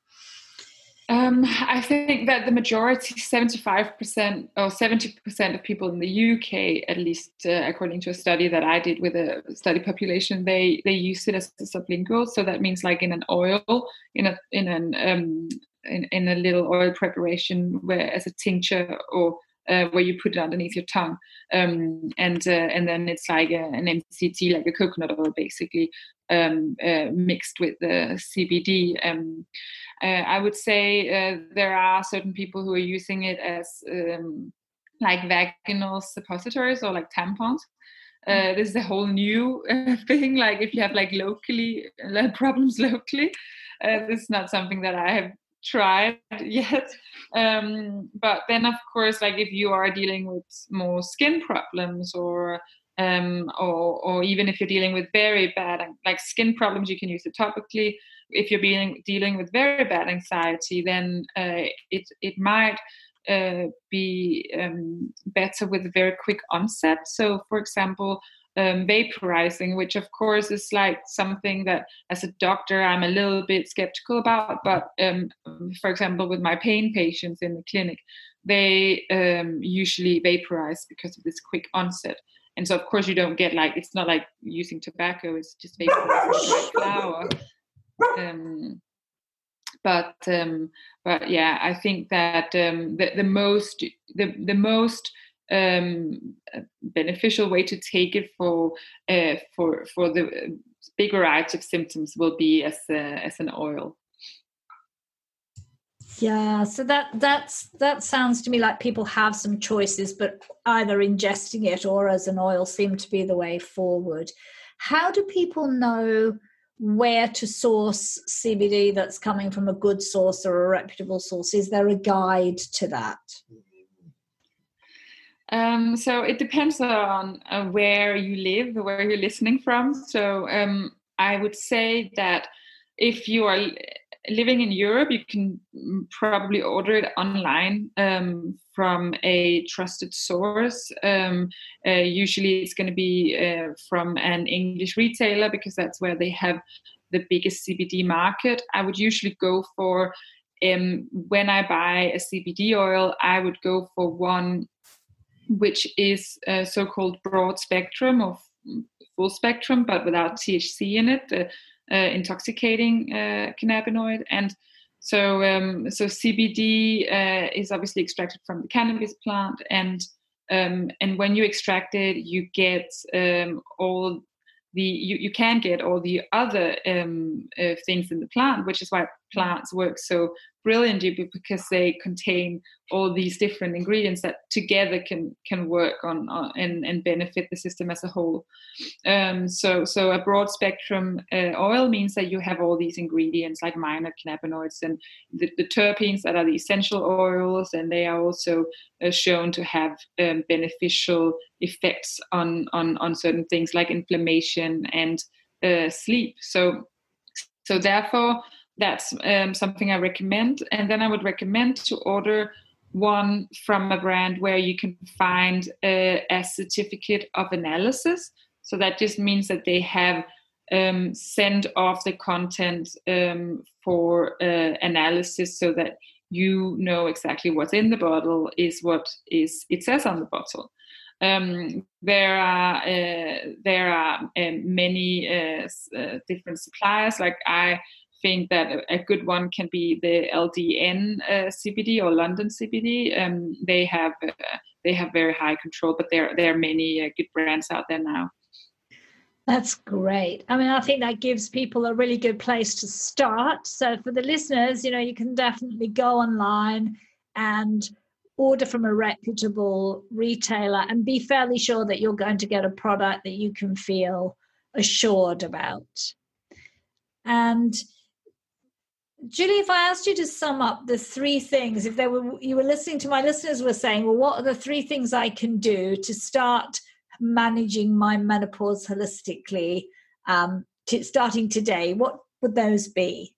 Um, 1.10 1.44
I 1.44 1.82
think 1.82 2.26
that 2.28 2.46
the 2.46 2.52
majority, 2.52 3.14
75% 3.14 4.48
or 4.56 4.68
70% 4.68 5.54
of 5.54 5.62
people 5.62 5.90
in 5.90 5.98
the 5.98 6.32
UK, 6.32 6.88
at 6.88 6.96
least 6.96 7.30
uh, 7.44 7.62
according 7.66 8.00
to 8.02 8.10
a 8.10 8.14
study 8.14 8.48
that 8.48 8.64
I 8.64 8.80
did 8.80 9.00
with 9.00 9.14
a 9.14 9.42
study 9.54 9.80
population, 9.80 10.44
they 10.44 10.80
they 10.86 10.92
use 10.92 11.28
it 11.28 11.34
as 11.34 11.52
a 11.60 11.64
sublingual. 11.64 12.26
So 12.26 12.42
that 12.44 12.62
means 12.62 12.84
like 12.84 13.02
in 13.02 13.12
an 13.12 13.22
oil, 13.30 13.86
in 14.14 14.26
a 14.26 14.38
in 14.50 14.68
an 14.68 14.94
um, 14.94 15.48
in, 15.84 16.04
in 16.04 16.28
a 16.28 16.36
little 16.36 16.72
oil 16.72 16.92
preparation, 16.94 17.80
where 17.82 18.10
as 18.10 18.26
a 18.26 18.32
tincture 18.32 18.98
or 19.12 19.38
uh, 19.68 19.84
where 19.86 20.02
you 20.02 20.18
put 20.22 20.36
it 20.36 20.38
underneath 20.38 20.74
your 20.74 20.86
tongue, 20.86 21.18
um, 21.52 22.08
and 22.16 22.48
uh, 22.48 22.50
and 22.50 22.88
then 22.88 23.10
it's 23.10 23.28
like 23.28 23.50
a, 23.50 23.62
an 23.62 23.86
MCT, 23.86 24.54
like 24.54 24.66
a 24.66 24.72
coconut 24.72 25.18
oil, 25.18 25.32
basically 25.36 25.90
um, 26.30 26.76
uh, 26.82 27.06
mixed 27.12 27.60
with 27.60 27.74
the 27.80 28.20
CBD. 28.36 28.94
Um, 29.04 29.46
uh, 30.02 30.22
I 30.26 30.38
would 30.38 30.54
say 30.54 31.08
uh, 31.08 31.38
there 31.54 31.76
are 31.76 32.02
certain 32.02 32.32
people 32.32 32.64
who 32.64 32.74
are 32.74 32.78
using 32.78 33.24
it 33.24 33.38
as 33.38 33.68
um, 33.90 34.52
like 35.00 35.28
vaginal 35.28 36.00
suppositories 36.00 36.82
or 36.82 36.92
like 36.92 37.10
tampons. 37.10 37.60
Uh, 38.26 38.30
mm. 38.30 38.56
this 38.56 38.70
is 38.70 38.76
a 38.76 38.82
whole 38.82 39.06
new 39.06 39.62
uh, 39.70 39.96
thing. 40.06 40.36
Like 40.36 40.60
if 40.60 40.74
you 40.74 40.82
have 40.82 40.92
like 40.92 41.12
locally 41.12 41.86
problems 42.34 42.78
locally, 42.78 43.32
uh, 43.82 44.06
this 44.08 44.22
is 44.22 44.30
not 44.30 44.50
something 44.50 44.80
that 44.82 44.94
I 44.94 45.10
have 45.12 45.32
tried 45.64 46.18
yet. 46.40 46.90
Um, 47.34 48.10
but 48.20 48.42
then, 48.48 48.66
of 48.66 48.74
course, 48.92 49.20
like 49.20 49.38
if 49.38 49.52
you 49.52 49.70
are 49.70 49.90
dealing 49.90 50.26
with 50.26 50.44
more 50.70 51.02
skin 51.02 51.42
problems 51.42 52.14
or 52.14 52.60
um, 52.98 53.50
or, 53.58 54.00
or 54.04 54.22
even 54.22 54.48
if 54.48 54.60
you're 54.60 54.68
dealing 54.68 54.92
with 54.92 55.06
very 55.12 55.52
bad 55.56 55.80
like 56.04 56.20
skin 56.20 56.54
problems, 56.54 56.88
you 56.88 56.98
can 56.98 57.08
use 57.08 57.26
it 57.26 57.36
topically. 57.38 57.96
If 58.30 58.50
you're 58.50 58.60
being, 58.60 59.02
dealing 59.04 59.36
with 59.36 59.52
very 59.52 59.84
bad 59.84 60.08
anxiety, 60.08 60.82
then 60.82 61.24
uh, 61.36 61.66
it 61.90 62.08
it 62.22 62.38
might 62.38 62.78
uh, 63.28 63.64
be 63.90 64.52
um, 64.58 65.12
better 65.26 65.66
with 65.66 65.86
a 65.86 65.90
very 65.92 66.14
quick 66.22 66.40
onset. 66.50 66.98
So, 67.06 67.42
for 67.48 67.58
example, 67.58 68.20
um, 68.56 68.86
vaporizing, 68.86 69.76
which 69.76 69.96
of 69.96 70.10
course 70.12 70.50
is 70.50 70.68
like 70.72 71.00
something 71.06 71.64
that 71.64 71.86
as 72.10 72.22
a 72.22 72.32
doctor 72.38 72.82
I'm 72.82 73.02
a 73.02 73.08
little 73.08 73.44
bit 73.46 73.68
skeptical 73.68 74.18
about. 74.18 74.58
But 74.64 74.88
um, 75.00 75.30
for 75.80 75.90
example, 75.90 76.28
with 76.28 76.40
my 76.40 76.56
pain 76.56 76.92
patients 76.94 77.42
in 77.42 77.54
the 77.54 77.64
clinic, 77.68 77.98
they 78.44 79.04
um, 79.10 79.58
usually 79.62 80.20
vaporize 80.20 80.86
because 80.88 81.16
of 81.16 81.24
this 81.24 81.40
quick 81.40 81.66
onset. 81.74 82.18
And 82.56 82.66
so, 82.66 82.76
of 82.76 82.86
course, 82.86 83.08
you 83.08 83.14
don't 83.14 83.36
get 83.36 83.54
like 83.54 83.76
it's 83.76 83.94
not 83.94 84.06
like 84.06 84.26
using 84.42 84.80
tobacco; 84.80 85.36
it's 85.36 85.54
just 85.54 85.78
vaporizing 85.78 86.70
flower. 86.72 87.28
Um, 88.18 88.80
but 89.82 90.14
um, 90.26 90.70
but 91.04 91.28
yeah, 91.28 91.58
I 91.60 91.74
think 91.74 92.08
that 92.10 92.54
um, 92.54 92.96
the, 92.96 93.10
the 93.16 93.24
most 93.24 93.84
the 94.14 94.34
the 94.44 94.54
most 94.54 95.10
um, 95.50 96.34
beneficial 96.82 97.50
way 97.50 97.62
to 97.64 97.76
take 97.76 98.14
it 98.14 98.30
for 98.36 98.72
uh, 99.08 99.34
for 99.54 99.86
for 99.94 100.12
the 100.12 100.58
big 100.96 101.12
variety 101.12 101.58
of 101.58 101.64
symptoms 101.64 102.14
will 102.16 102.36
be 102.36 102.62
as 102.62 102.78
a, 102.90 102.94
as 102.94 103.40
an 103.40 103.50
oil. 103.56 103.96
Yeah, 106.18 106.64
so 106.64 106.84
that 106.84 107.08
that's 107.14 107.68
that 107.80 108.04
sounds 108.04 108.42
to 108.42 108.50
me 108.50 108.58
like 108.58 108.78
people 108.78 109.04
have 109.04 109.34
some 109.34 109.58
choices, 109.58 110.12
but 110.12 110.42
either 110.66 110.98
ingesting 110.98 111.66
it 111.66 111.84
or 111.84 112.08
as 112.08 112.28
an 112.28 112.38
oil 112.38 112.64
seem 112.66 112.96
to 112.96 113.10
be 113.10 113.24
the 113.24 113.36
way 113.36 113.58
forward. 113.58 114.30
How 114.78 115.10
do 115.10 115.24
people 115.24 115.66
know 115.66 116.38
where 116.78 117.28
to 117.28 117.46
source 117.46 118.20
CBD 118.28 118.94
that's 118.94 119.18
coming 119.18 119.50
from 119.50 119.68
a 119.68 119.72
good 119.72 120.02
source 120.02 120.46
or 120.46 120.64
a 120.64 120.68
reputable 120.68 121.20
source? 121.20 121.54
Is 121.54 121.70
there 121.70 121.88
a 121.88 121.96
guide 121.96 122.58
to 122.58 122.88
that? 122.88 123.18
Um, 125.50 125.96
so 125.96 126.22
it 126.22 126.38
depends 126.38 126.80
on 126.80 127.40
uh, 127.50 127.66
where 127.66 128.16
you 128.16 128.36
live, 128.36 128.74
where 128.76 129.02
you're 129.02 129.20
listening 129.20 129.58
from. 129.60 129.94
So 129.94 130.48
um, 130.48 130.92
I 131.18 131.36
would 131.36 131.54
say 131.54 132.12
that 132.16 132.48
if 132.98 133.28
you 133.28 133.44
are 133.44 133.58
living 134.28 134.60
in 134.60 134.72
Europe, 134.72 135.10
you 135.10 135.24
can 135.24 135.60
probably 136.10 136.62
order 136.62 136.96
it 136.96 137.12
online 137.16 137.90
um, 137.96 138.58
from 138.74 139.14
a 139.22 139.64
trusted 139.66 140.14
source. 140.14 140.90
Um, 141.02 141.48
uh, 141.86 141.90
usually, 141.90 142.62
it's 142.62 142.74
going 142.74 142.88
to 142.88 142.94
be 142.94 143.36
uh, 143.38 143.74
from 143.88 144.16
an 144.18 144.46
English 144.46 144.96
retailer 144.96 145.50
because 145.50 145.74
that's 145.74 146.00
where 146.00 146.16
they 146.16 146.30
have 146.30 146.60
the 147.12 147.24
biggest 147.30 147.66
CBD 147.66 148.04
market. 148.04 148.62
I 148.72 148.82
would 148.82 148.98
usually 148.98 149.36
go 149.40 149.64
for 149.76 150.14
um, 150.64 151.08
when 151.12 151.50
I 151.50 151.66
buy 151.66 152.12
a 152.14 152.18
CBD 152.18 152.76
oil, 152.76 153.14
I 153.22 153.40
would 153.40 153.60
go 153.60 153.88
for 153.94 154.10
one 154.10 154.68
which 155.48 155.86
is 155.98 156.38
uh, 156.46 156.64
so-called 156.64 157.22
broad 157.22 157.58
spectrum 157.58 158.22
or 158.22 158.38
full 159.16 159.30
spectrum, 159.30 159.84
but 159.84 160.04
without 160.04 160.36
THC 160.36 160.94
in 160.94 161.08
it. 161.08 161.52
Uh, 161.92 161.96
intoxicating 161.96 163.12
uh, 163.12 163.52
cannabinoid. 163.62 164.22
And 164.30 164.56
so, 165.00 165.44
um, 165.44 165.90
so 165.90 166.06
CBD 166.06 167.12
uh, 167.12 167.50
is 167.54 167.70
obviously 167.70 168.00
extracted 168.00 168.40
from 168.46 168.62
the 168.62 168.68
cannabis 168.68 169.12
plant, 169.22 169.60
and 169.68 170.00
um, 170.50 170.90
and 171.02 171.18
when 171.18 171.36
you 171.36 171.44
extract 171.44 171.94
it, 171.94 172.16
you 172.16 172.48
get 172.54 172.90
um, 173.12 173.60
all 173.78 174.22
the 174.72 174.82
you, 174.82 175.16
you 175.16 175.30
can 175.30 175.60
get 175.60 175.82
all 175.82 176.00
the 176.00 176.22
other 176.32 176.74
um, 176.86 177.50
uh, 177.58 177.74
things 177.84 178.10
in 178.10 178.20
the 178.20 178.28
plant, 178.28 178.64
which 178.64 178.80
is 178.80 178.90
why 178.90 179.06
plants 179.34 179.74
work 179.74 179.98
so 179.98 180.32
brilliantly 180.64 181.28
because 181.32 181.66
they 181.70 181.98
contain 182.02 182.60
all 182.90 183.12
these 183.12 183.36
different 183.36 183.76
ingredients 183.76 184.22
that 184.22 184.36
together 184.50 185.02
can 185.06 185.36
can 185.46 185.68
work 185.68 186.02
on, 186.02 186.28
on 186.30 186.52
and, 186.56 186.84
and 186.86 187.04
benefit 187.04 187.46
the 187.50 187.56
system 187.56 187.90
as 187.90 188.02
a 188.02 188.08
whole. 188.08 188.46
Um, 189.06 189.46
so 189.46 189.84
so 189.84 190.10
a 190.10 190.24
broad 190.24 190.50
spectrum 190.50 191.20
uh, 191.30 191.52
oil 191.58 191.88
means 191.88 192.14
that 192.14 192.30
you 192.30 192.40
have 192.40 192.60
all 192.60 192.78
these 192.78 192.98
ingredients 192.98 193.60
like 193.62 193.76
minor 193.76 194.12
cannabinoids 194.18 194.78
and 194.82 194.98
the, 195.32 195.50
the 195.58 195.68
terpenes 195.68 196.22
that 196.22 196.36
are 196.36 196.46
the 196.46 196.54
essential 196.54 197.04
oils, 197.04 197.74
and 197.74 197.92
they 197.92 198.06
are 198.06 198.20
also 198.20 198.64
uh, 199.04 199.10
shown 199.10 199.52
to 199.52 199.62
have 199.62 199.96
um, 200.18 200.42
beneficial 200.48 201.34
effects 201.60 202.18
on, 202.32 202.66
on 202.72 202.96
on 202.98 203.14
certain 203.14 203.44
things 203.46 203.74
like 203.74 203.90
inflammation 203.90 204.86
and 204.92 205.22
uh, 205.62 205.90
sleep. 205.90 206.36
So 206.40 206.88
so 207.66 207.78
therefore 207.78 208.42
that's 208.78 209.14
um, 209.24 209.54
something 209.54 209.90
I 209.90 209.98
recommend. 209.98 210.62
And 210.72 210.90
then 210.90 211.02
I 211.02 211.08
would 211.08 211.24
recommend 211.24 211.76
to 211.76 211.96
order 211.98 212.52
one 212.92 213.48
from 213.66 213.90
a 213.90 214.00
brand 214.00 214.40
where 214.40 214.56
you 214.56 214.76
can 214.76 214.96
find 215.18 215.68
a, 215.84 216.24
a 216.30 216.44
certificate 216.44 217.28
of 217.34 217.46
analysis. 217.50 218.30
So 218.62 218.76
that 218.78 218.98
just 218.98 219.18
means 219.18 219.48
that 219.48 219.64
they 219.64 219.80
have 219.80 220.24
um, 220.72 221.14
sent 221.14 221.66
off 221.76 222.04
the 222.04 222.12
content 222.12 222.88
um, 223.06 223.62
for 223.84 224.42
uh, 224.42 224.74
analysis 224.80 225.58
so 225.58 225.72
that 225.74 225.98
you 226.30 226.76
know 226.78 227.06
exactly 227.06 227.50
what's 227.50 227.72
in 227.72 227.90
the 227.90 227.96
bottle 227.96 228.50
is 228.56 228.82
what 228.82 229.06
is 229.28 229.64
it 229.68 229.84
says 229.84 230.06
on 230.06 230.20
the 230.20 230.26
bottle. 230.26 230.70
Um, 231.20 231.86
there 232.02 232.36
are 232.36 232.76
uh, 232.76 233.38
there 233.64 233.92
are 233.92 234.30
um, 234.36 234.74
many 234.74 235.28
uh, 235.28 235.68
uh, 235.96 236.18
different 236.28 236.60
suppliers. 236.60 237.20
Like 237.20 237.36
I 237.46 237.80
think 238.24 238.48
that 238.48 238.84
a, 238.88 238.98
good 238.98 239.26
one 239.26 239.50
can 239.50 239.68
be 239.70 239.98
the 240.00 240.28
LDN 240.32 241.20
uh, 241.28 241.50
CBD 241.60 242.02
or 242.02 242.10
London 242.10 242.48
CBD. 242.48 243.20
Um, 243.20 243.54
they 243.66 243.84
have 243.84 244.12
uh, 244.26 244.32
they 244.82 244.94
have 244.94 245.12
very 245.12 245.34
high 245.34 245.56
control, 245.60 245.94
but 245.96 246.06
there 246.10 246.32
there 246.36 246.54
are 246.54 246.58
many 246.58 247.04
uh, 247.04 247.10
good 247.16 247.28
brands 247.34 247.68
out 247.70 247.84
there 247.88 248.02
now. 248.02 248.30
That's 249.46 249.74
great. 249.74 250.44
I 250.48 250.56
mean, 250.56 250.68
I 250.68 250.80
think 250.80 251.00
that 251.00 251.20
gives 251.20 251.50
people 251.50 251.84
a 251.84 251.94
really 251.94 252.16
good 252.16 252.38
place 252.38 252.74
to 252.76 252.88
start. 252.88 253.66
So 253.66 253.98
for 254.02 254.10
the 254.10 254.22
listeners, 254.22 254.84
you 254.84 254.90
know, 254.90 254.98
you 254.98 255.14
can 255.14 255.34
definitely 255.34 255.88
go 255.88 256.18
online 256.18 256.96
and 257.36 257.86
order 258.38 258.64
from 258.64 258.86
a 258.86 258.94
reputable 258.94 260.02
retailer 260.10 260.86
and 260.88 261.04
be 261.04 261.18
fairly 261.18 261.58
sure 261.58 261.84
that 261.84 262.00
you're 262.00 262.14
going 262.24 262.38
to 262.38 262.46
get 262.46 262.64
a 262.64 262.70
product 262.70 263.24
that 263.24 263.34
you 263.34 263.52
can 263.52 263.76
feel 263.76 264.34
assured 264.74 265.42
about. 265.42 265.86
And 267.26 267.74
Julie, 269.28 269.60
if 269.60 269.70
I 269.70 269.88
asked 269.88 270.06
you 270.06 270.14
to 270.16 270.26
sum 270.26 270.60
up 270.60 270.86
the 270.86 270.98
three 270.98 271.40
things, 271.40 271.86
if 271.86 271.96
there 271.96 272.10
were 272.10 272.38
you 272.40 272.56
were 272.56 272.62
listening 272.62 272.98
to 273.00 273.08
my 273.08 273.22
listeners 273.22 273.62
were 273.62 273.72
saying, 273.72 274.04
well, 274.04 274.16
what 274.16 274.38
are 274.38 274.42
the 274.42 274.54
three 274.54 274.82
things 274.82 275.12
I 275.12 275.30
can 275.30 275.58
do 275.58 275.96
to 275.96 276.14
start 276.14 276.80
managing 277.20 277.96
my 277.96 278.16
menopause 278.16 278.86
holistically, 278.86 279.84
um, 280.26 280.64
to, 280.88 281.02
starting 281.04 281.48
today? 281.48 281.94
What 281.94 282.18
would 282.42 282.54
those 282.54 282.88
be? 282.88 283.34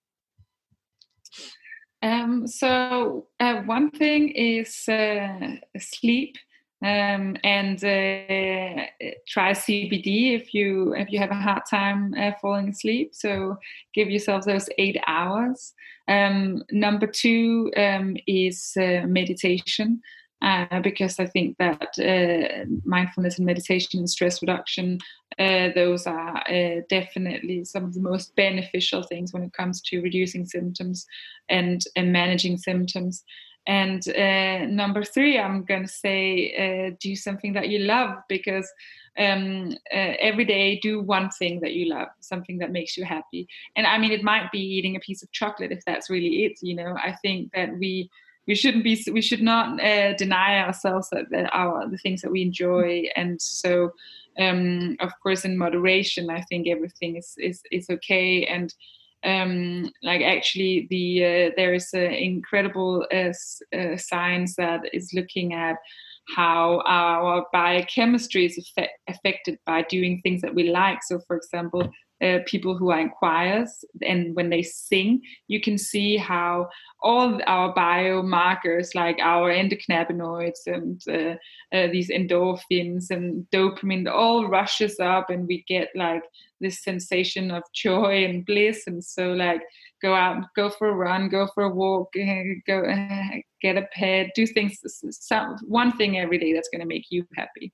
Um, 2.03 2.47
so 2.47 3.29
uh, 3.41 3.63
one 3.63 3.91
thing 3.91 4.31
is 4.31 4.89
uh, 4.89 5.57
sleep 5.79 6.37
um, 6.83 7.37
and 7.43 7.83
uh, 7.83 8.85
try 9.27 9.53
CBD 9.53 10.35
if 10.35 10.53
you 10.53 10.95
if 10.95 11.11
you 11.11 11.19
have 11.19 11.31
a 11.31 11.35
hard 11.35 11.63
time 11.69 12.15
uh, 12.19 12.33
falling 12.41 12.69
asleep. 12.69 13.15
So 13.15 13.57
give 13.95 14.11
yourself 14.11 14.45
those 14.45 14.69
eight 14.79 14.99
hours. 15.07 15.73
Um, 16.09 16.63
number 16.71 17.07
two 17.07 17.71
um, 17.77 18.17
is 18.27 18.73
uh, 18.77 19.07
meditation. 19.07 20.03
Uh, 20.43 20.81
because 20.81 21.19
I 21.19 21.25
think 21.25 21.57
that 21.57 21.99
uh, 21.99 22.67
mindfulness 22.85 23.39
and 23.39 23.47
meditation 23.47 24.01
and 24.01 24.09
stress 24.09 24.43
reduction, 24.43 24.99
uh, 25.39 25.71
those 25.75 26.07
are 26.07 26.45
definitely 26.91 27.65
some 27.65 27.85
of 27.85 27.95
the 27.95 28.03
most 28.03 28.37
beneficial 28.37 29.03
things 29.03 29.33
when 29.33 29.45
it 29.45 29.55
comes 29.55 29.81
to 29.83 30.03
reducing 30.03 30.45
symptoms 30.45 31.07
and, 31.49 31.83
and 31.97 32.13
managing 32.13 32.59
symptoms. 32.59 33.25
And 33.67 34.07
uh, 34.09 34.67
number 34.67 35.03
three, 35.03 35.39
I'm 35.39 35.65
going 35.65 35.83
to 35.83 35.89
say 35.89 36.89
uh, 36.91 36.97
do 37.01 37.17
something 37.17 37.53
that 37.55 37.69
you 37.69 37.81
love 37.81 38.17
because 38.29 38.71
um, 39.19 39.73
uh, 39.93 40.15
every 40.21 40.45
day 40.45 40.79
do 40.81 41.01
one 41.01 41.31
thing 41.31 41.61
that 41.61 41.73
you 41.73 41.89
love, 41.89 42.09
something 42.21 42.59
that 42.59 42.71
makes 42.71 42.97
you 42.97 43.05
happy. 43.05 43.49
And 43.75 43.87
I 43.87 43.99
mean, 43.99 44.13
it 44.13 44.23
might 44.23 44.53
be 44.53 44.61
eating 44.61 44.95
a 44.95 45.01
piece 45.01 45.23
of 45.23 45.33
chocolate 45.33 45.73
if 45.73 45.85
that's 45.85 46.11
really 46.11 46.45
it. 46.45 46.59
You 46.63 46.77
know, 46.77 46.95
I 47.03 47.17
think 47.23 47.53
that 47.55 47.77
we 47.77 48.11
we 48.47 48.55
shouldn't 48.55 48.85
be 48.85 49.03
we 49.13 49.21
should 49.21 49.43
not 49.43 49.83
uh, 49.83 50.15
deny 50.15 50.61
ourselves 50.61 51.09
that, 51.11 51.31
that, 51.31 51.51
our 51.53 51.89
the 51.89 51.99
things 51.99 52.23
that 52.23 52.31
we 52.31 52.43
enjoy 52.43 53.05
and 53.17 53.41
so 53.41 53.93
um, 54.39 54.97
of 55.01 55.13
course 55.23 55.45
in 55.45 55.59
moderation 55.59 56.31
i 56.31 56.41
think 56.43 56.69
everything 56.69 57.17
is 57.17 57.35
is, 57.39 57.63
is 57.73 57.91
okay 57.91 58.47
and 58.47 58.75
um, 59.27 59.91
like 60.03 60.23
actually 60.23 60.87
the 60.89 61.25
uh, 61.25 61.51
there 61.57 61.75
is 61.75 61.93
an 61.93 62.13
incredible 62.13 63.07
uh, 63.13 63.33
uh, 63.77 63.97
science 63.97 64.55
that 64.57 64.83
is 64.93 65.13
looking 65.13 65.53
at 65.53 65.77
how 66.35 66.83
our 66.87 67.47
biochemistry 67.53 68.47
is 68.47 68.73
affected 69.09 69.59
by 69.67 69.83
doing 69.83 70.21
things 70.23 70.43
that 70.43 70.55
we 70.55 70.71
like. 70.71 70.99
So, 71.03 71.21
for 71.27 71.37
example, 71.37 71.91
uh, 72.23 72.39
people 72.47 72.77
who 72.77 72.91
are 72.91 73.01
in 73.01 73.11
choirs 73.11 73.85
and 74.03 74.35
when 74.35 74.49
they 74.49 74.63
sing 74.63 75.21
you 75.49 75.61
can 75.61 75.77
see 75.77 76.17
how 76.17 76.69
all 77.03 77.41
our 77.47 77.75
biomarkers 77.75 78.95
like 78.95 79.19
our 79.21 79.53
endocannabinoids 79.53 80.67
and 80.67 81.03
uh, 81.09 81.37
uh, 81.77 81.87
these 81.93 82.11
endorphins 82.11 83.11
and 83.11 83.47
dopamine 83.53 84.11
all 84.11 84.49
rushes 84.49 84.99
up 84.99 85.31
and 85.31 85.47
we 85.47 85.65
get 85.69 85.89
like 85.95 86.23
this 86.61 86.83
sensation 86.83 87.51
of 87.51 87.63
joy 87.75 88.25
and 88.25 88.47
bliss. 88.47 88.87
And 88.87 89.03
so 89.03 89.33
like 89.33 89.63
go 90.03 90.15
out 90.15 90.45
go 90.55 90.69
for 90.69 90.89
a 90.89 90.95
run 90.95 91.29
go 91.29 91.49
for 91.55 91.65
a 91.65 91.71
walk 91.71 92.13
go 92.67 92.83
get 93.63 93.77
a 93.79 93.87
pet 93.93 94.31
do 94.35 94.47
things 94.47 94.79
some, 95.11 95.57
one 95.67 95.97
thing 95.97 96.19
every 96.19 96.39
day 96.39 96.53
that's 96.53 96.69
going 96.69 96.83
to 96.83 96.87
make 96.87 97.07
you 97.11 97.25
happy 97.35 97.73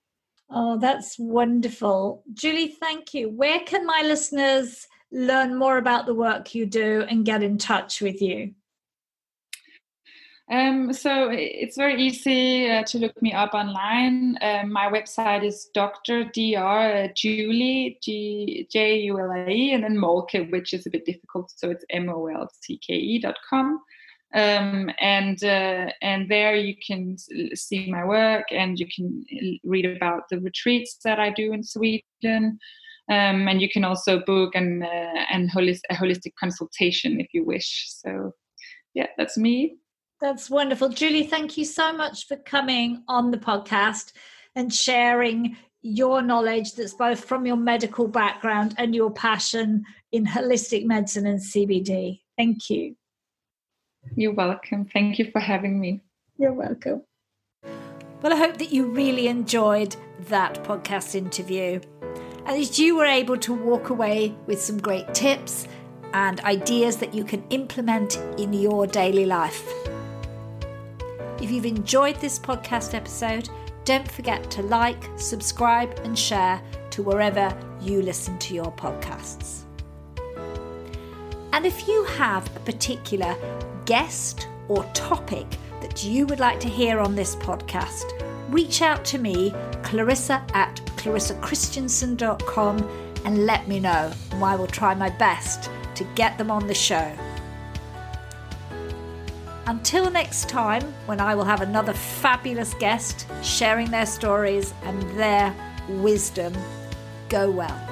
Oh, 0.54 0.76
that's 0.78 1.18
wonderful. 1.18 2.22
Julie, 2.34 2.76
thank 2.78 3.14
you. 3.14 3.30
Where 3.30 3.60
can 3.60 3.86
my 3.86 4.02
listeners 4.04 4.86
learn 5.10 5.56
more 5.56 5.78
about 5.78 6.04
the 6.04 6.14
work 6.14 6.54
you 6.54 6.66
do 6.66 7.06
and 7.08 7.24
get 7.24 7.42
in 7.42 7.56
touch 7.56 8.02
with 8.02 8.20
you? 8.20 8.54
Um, 10.50 10.92
so 10.92 11.30
it's 11.30 11.78
very 11.78 12.02
easy 12.02 12.70
uh, 12.70 12.82
to 12.84 12.98
look 12.98 13.22
me 13.22 13.32
up 13.32 13.54
online. 13.54 14.36
Um, 14.42 14.70
my 14.70 14.90
website 14.90 15.42
is 15.42 15.70
Dr. 15.72 16.24
Dr. 16.24 16.58
Uh, 16.58 17.08
Julie 17.16 17.98
G 18.02 18.68
J 18.70 18.98
U 19.02 19.18
L 19.18 19.32
A 19.32 19.48
E 19.48 19.72
and 19.72 19.84
then 19.84 19.96
Moltke, 19.96 20.50
which 20.50 20.74
is 20.74 20.84
a 20.86 20.90
bit 20.90 21.06
difficult. 21.06 21.50
So 21.56 21.70
it's 21.70 21.84
M 21.88 22.10
O 22.10 22.26
L 22.26 22.50
C 22.60 22.76
K 22.76 22.92
E 22.92 23.18
dot 23.18 23.36
com 23.48 23.80
um, 24.34 24.90
and 24.98 25.42
uh, 25.44 25.90
and 26.00 26.28
there 26.28 26.56
you 26.56 26.74
can 26.86 27.16
see 27.54 27.90
my 27.90 28.04
work 28.04 28.46
and 28.50 28.78
you 28.78 28.86
can 28.94 29.24
read 29.64 29.84
about 29.84 30.22
the 30.30 30.40
retreats 30.40 30.98
that 31.04 31.18
I 31.18 31.30
do 31.30 31.52
in 31.52 31.62
Sweden. 31.62 32.58
Um, 33.10 33.48
and 33.48 33.60
you 33.60 33.68
can 33.68 33.84
also 33.84 34.20
book 34.24 34.54
an 34.54 34.82
uh, 34.82 35.24
an 35.30 35.50
holistic, 35.50 35.82
a 35.90 35.94
holistic 35.94 36.32
consultation 36.38 37.20
if 37.20 37.28
you 37.34 37.44
wish. 37.44 37.88
So, 37.88 38.32
yeah, 38.94 39.08
that's 39.18 39.36
me. 39.36 39.76
That's 40.20 40.48
wonderful, 40.48 40.88
Julie. 40.90 41.26
Thank 41.26 41.58
you 41.58 41.64
so 41.64 41.92
much 41.92 42.26
for 42.26 42.36
coming 42.36 43.02
on 43.08 43.32
the 43.32 43.38
podcast 43.38 44.12
and 44.54 44.72
sharing 44.72 45.56
your 45.82 46.22
knowledge 46.22 46.74
that's 46.74 46.94
both 46.94 47.24
from 47.24 47.44
your 47.44 47.56
medical 47.56 48.06
background 48.06 48.74
and 48.78 48.94
your 48.94 49.10
passion 49.10 49.84
in 50.12 50.24
holistic 50.24 50.86
medicine 50.86 51.26
and 51.26 51.40
CBD. 51.40 52.20
Thank 52.38 52.70
you. 52.70 52.94
You're 54.14 54.34
welcome. 54.34 54.84
Thank 54.84 55.18
you 55.18 55.30
for 55.30 55.40
having 55.40 55.80
me. 55.80 56.02
You're 56.38 56.52
welcome. 56.52 57.02
Well, 58.22 58.32
I 58.32 58.36
hope 58.36 58.58
that 58.58 58.72
you 58.72 58.86
really 58.86 59.28
enjoyed 59.28 59.96
that 60.28 60.62
podcast 60.64 61.14
interview 61.14 61.80
and 62.46 62.62
that 62.62 62.78
you 62.78 62.96
were 62.96 63.06
able 63.06 63.36
to 63.38 63.52
walk 63.52 63.90
away 63.90 64.34
with 64.46 64.60
some 64.60 64.78
great 64.78 65.12
tips 65.14 65.66
and 66.12 66.40
ideas 66.40 66.96
that 66.98 67.14
you 67.14 67.24
can 67.24 67.42
implement 67.50 68.16
in 68.38 68.52
your 68.52 68.86
daily 68.86 69.26
life. 69.26 69.66
If 71.40 71.50
you've 71.50 71.66
enjoyed 71.66 72.16
this 72.16 72.38
podcast 72.38 72.94
episode, 72.94 73.48
don't 73.84 74.08
forget 74.08 74.50
to 74.52 74.62
like, 74.62 75.02
subscribe, 75.16 75.98
and 76.04 76.16
share 76.16 76.62
to 76.90 77.02
wherever 77.02 77.56
you 77.80 78.02
listen 78.02 78.38
to 78.38 78.54
your 78.54 78.70
podcasts. 78.72 79.62
And 81.52 81.66
if 81.66 81.88
you 81.88 82.04
have 82.04 82.54
a 82.56 82.60
particular 82.60 83.36
guest 83.84 84.48
or 84.68 84.84
topic 84.94 85.46
that 85.80 86.04
you 86.04 86.26
would 86.26 86.40
like 86.40 86.60
to 86.60 86.68
hear 86.68 87.00
on 87.00 87.14
this 87.14 87.36
podcast, 87.36 88.04
reach 88.48 88.82
out 88.82 89.04
to 89.06 89.18
me, 89.18 89.52
Clarissa 89.82 90.44
at 90.54 90.76
clarissakristjansson.com, 90.96 92.78
and 93.24 93.46
let 93.46 93.68
me 93.68 93.80
know, 93.80 94.12
and 94.30 94.44
I 94.44 94.56
will 94.56 94.66
try 94.66 94.94
my 94.94 95.10
best 95.10 95.70
to 95.94 96.04
get 96.14 96.38
them 96.38 96.50
on 96.50 96.66
the 96.66 96.74
show. 96.74 97.12
Until 99.66 100.10
next 100.10 100.48
time, 100.48 100.82
when 101.06 101.20
I 101.20 101.34
will 101.34 101.44
have 101.44 101.60
another 101.60 101.92
fabulous 101.92 102.74
guest 102.74 103.26
sharing 103.42 103.90
their 103.90 104.06
stories 104.06 104.74
and 104.82 105.02
their 105.18 105.54
wisdom, 105.88 106.52
go 107.28 107.50
well. 107.50 107.91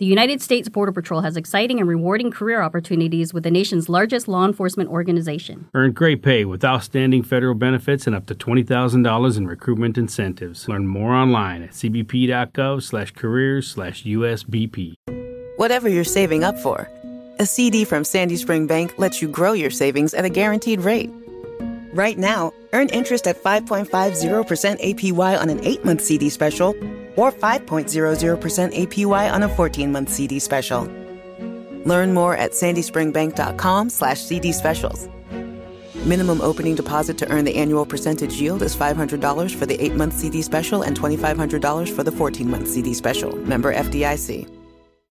The 0.00 0.06
United 0.06 0.42
States 0.42 0.68
Border 0.68 0.90
Patrol 0.90 1.20
has 1.20 1.36
exciting 1.36 1.78
and 1.78 1.88
rewarding 1.88 2.32
career 2.32 2.60
opportunities 2.60 3.32
with 3.32 3.44
the 3.44 3.50
nation's 3.52 3.88
largest 3.88 4.26
law 4.26 4.44
enforcement 4.44 4.90
organization. 4.90 5.68
Earn 5.72 5.92
great 5.92 6.20
pay 6.20 6.44
with 6.44 6.64
outstanding 6.64 7.22
federal 7.22 7.54
benefits 7.54 8.08
and 8.08 8.16
up 8.16 8.26
to 8.26 8.34
$20,000 8.34 9.36
in 9.36 9.46
recruitment 9.46 9.96
incentives. 9.96 10.68
Learn 10.68 10.88
more 10.88 11.14
online 11.14 11.62
at 11.62 11.70
cbp.gov 11.70 12.82
slash 12.82 13.12
careers 13.12 13.68
slash 13.70 14.02
USBP. 14.02 14.94
Whatever 15.58 15.88
you're 15.88 16.02
saving 16.02 16.42
up 16.42 16.58
for, 16.58 16.90
a 17.38 17.46
CD 17.46 17.84
from 17.84 18.02
Sandy 18.02 18.34
Spring 18.34 18.66
Bank 18.66 18.98
lets 18.98 19.22
you 19.22 19.28
grow 19.28 19.52
your 19.52 19.70
savings 19.70 20.12
at 20.12 20.24
a 20.24 20.28
guaranteed 20.28 20.80
rate. 20.80 21.12
Right 21.92 22.18
now, 22.18 22.52
earn 22.72 22.88
interest 22.88 23.28
at 23.28 23.40
5.50% 23.40 23.86
APY 24.80 25.40
on 25.40 25.48
an 25.50 25.60
8-month 25.60 26.02
CD 26.02 26.30
special 26.30 26.74
or 27.16 27.32
5.00% 27.32 28.74
APY 28.74 29.32
on 29.32 29.42
a 29.42 29.48
14-month 29.48 30.10
CD 30.10 30.38
special. 30.38 30.84
Learn 31.84 32.14
more 32.14 32.36
at 32.36 32.52
sandyspringbank.com 32.52 33.90
slash 33.90 34.20
CD 34.20 34.52
specials. 34.52 35.08
Minimum 36.06 36.40
opening 36.42 36.74
deposit 36.74 37.16
to 37.18 37.30
earn 37.30 37.44
the 37.44 37.56
annual 37.56 37.86
percentage 37.86 38.34
yield 38.34 38.62
is 38.62 38.76
$500 38.76 39.54
for 39.54 39.66
the 39.66 39.78
8-month 39.78 40.12
CD 40.12 40.42
special 40.42 40.82
and 40.82 40.98
$2,500 40.98 41.88
for 41.94 42.04
the 42.04 42.10
14-month 42.10 42.68
CD 42.68 42.92
special. 42.92 43.34
Member 43.36 43.74
FDIC. 43.74 44.53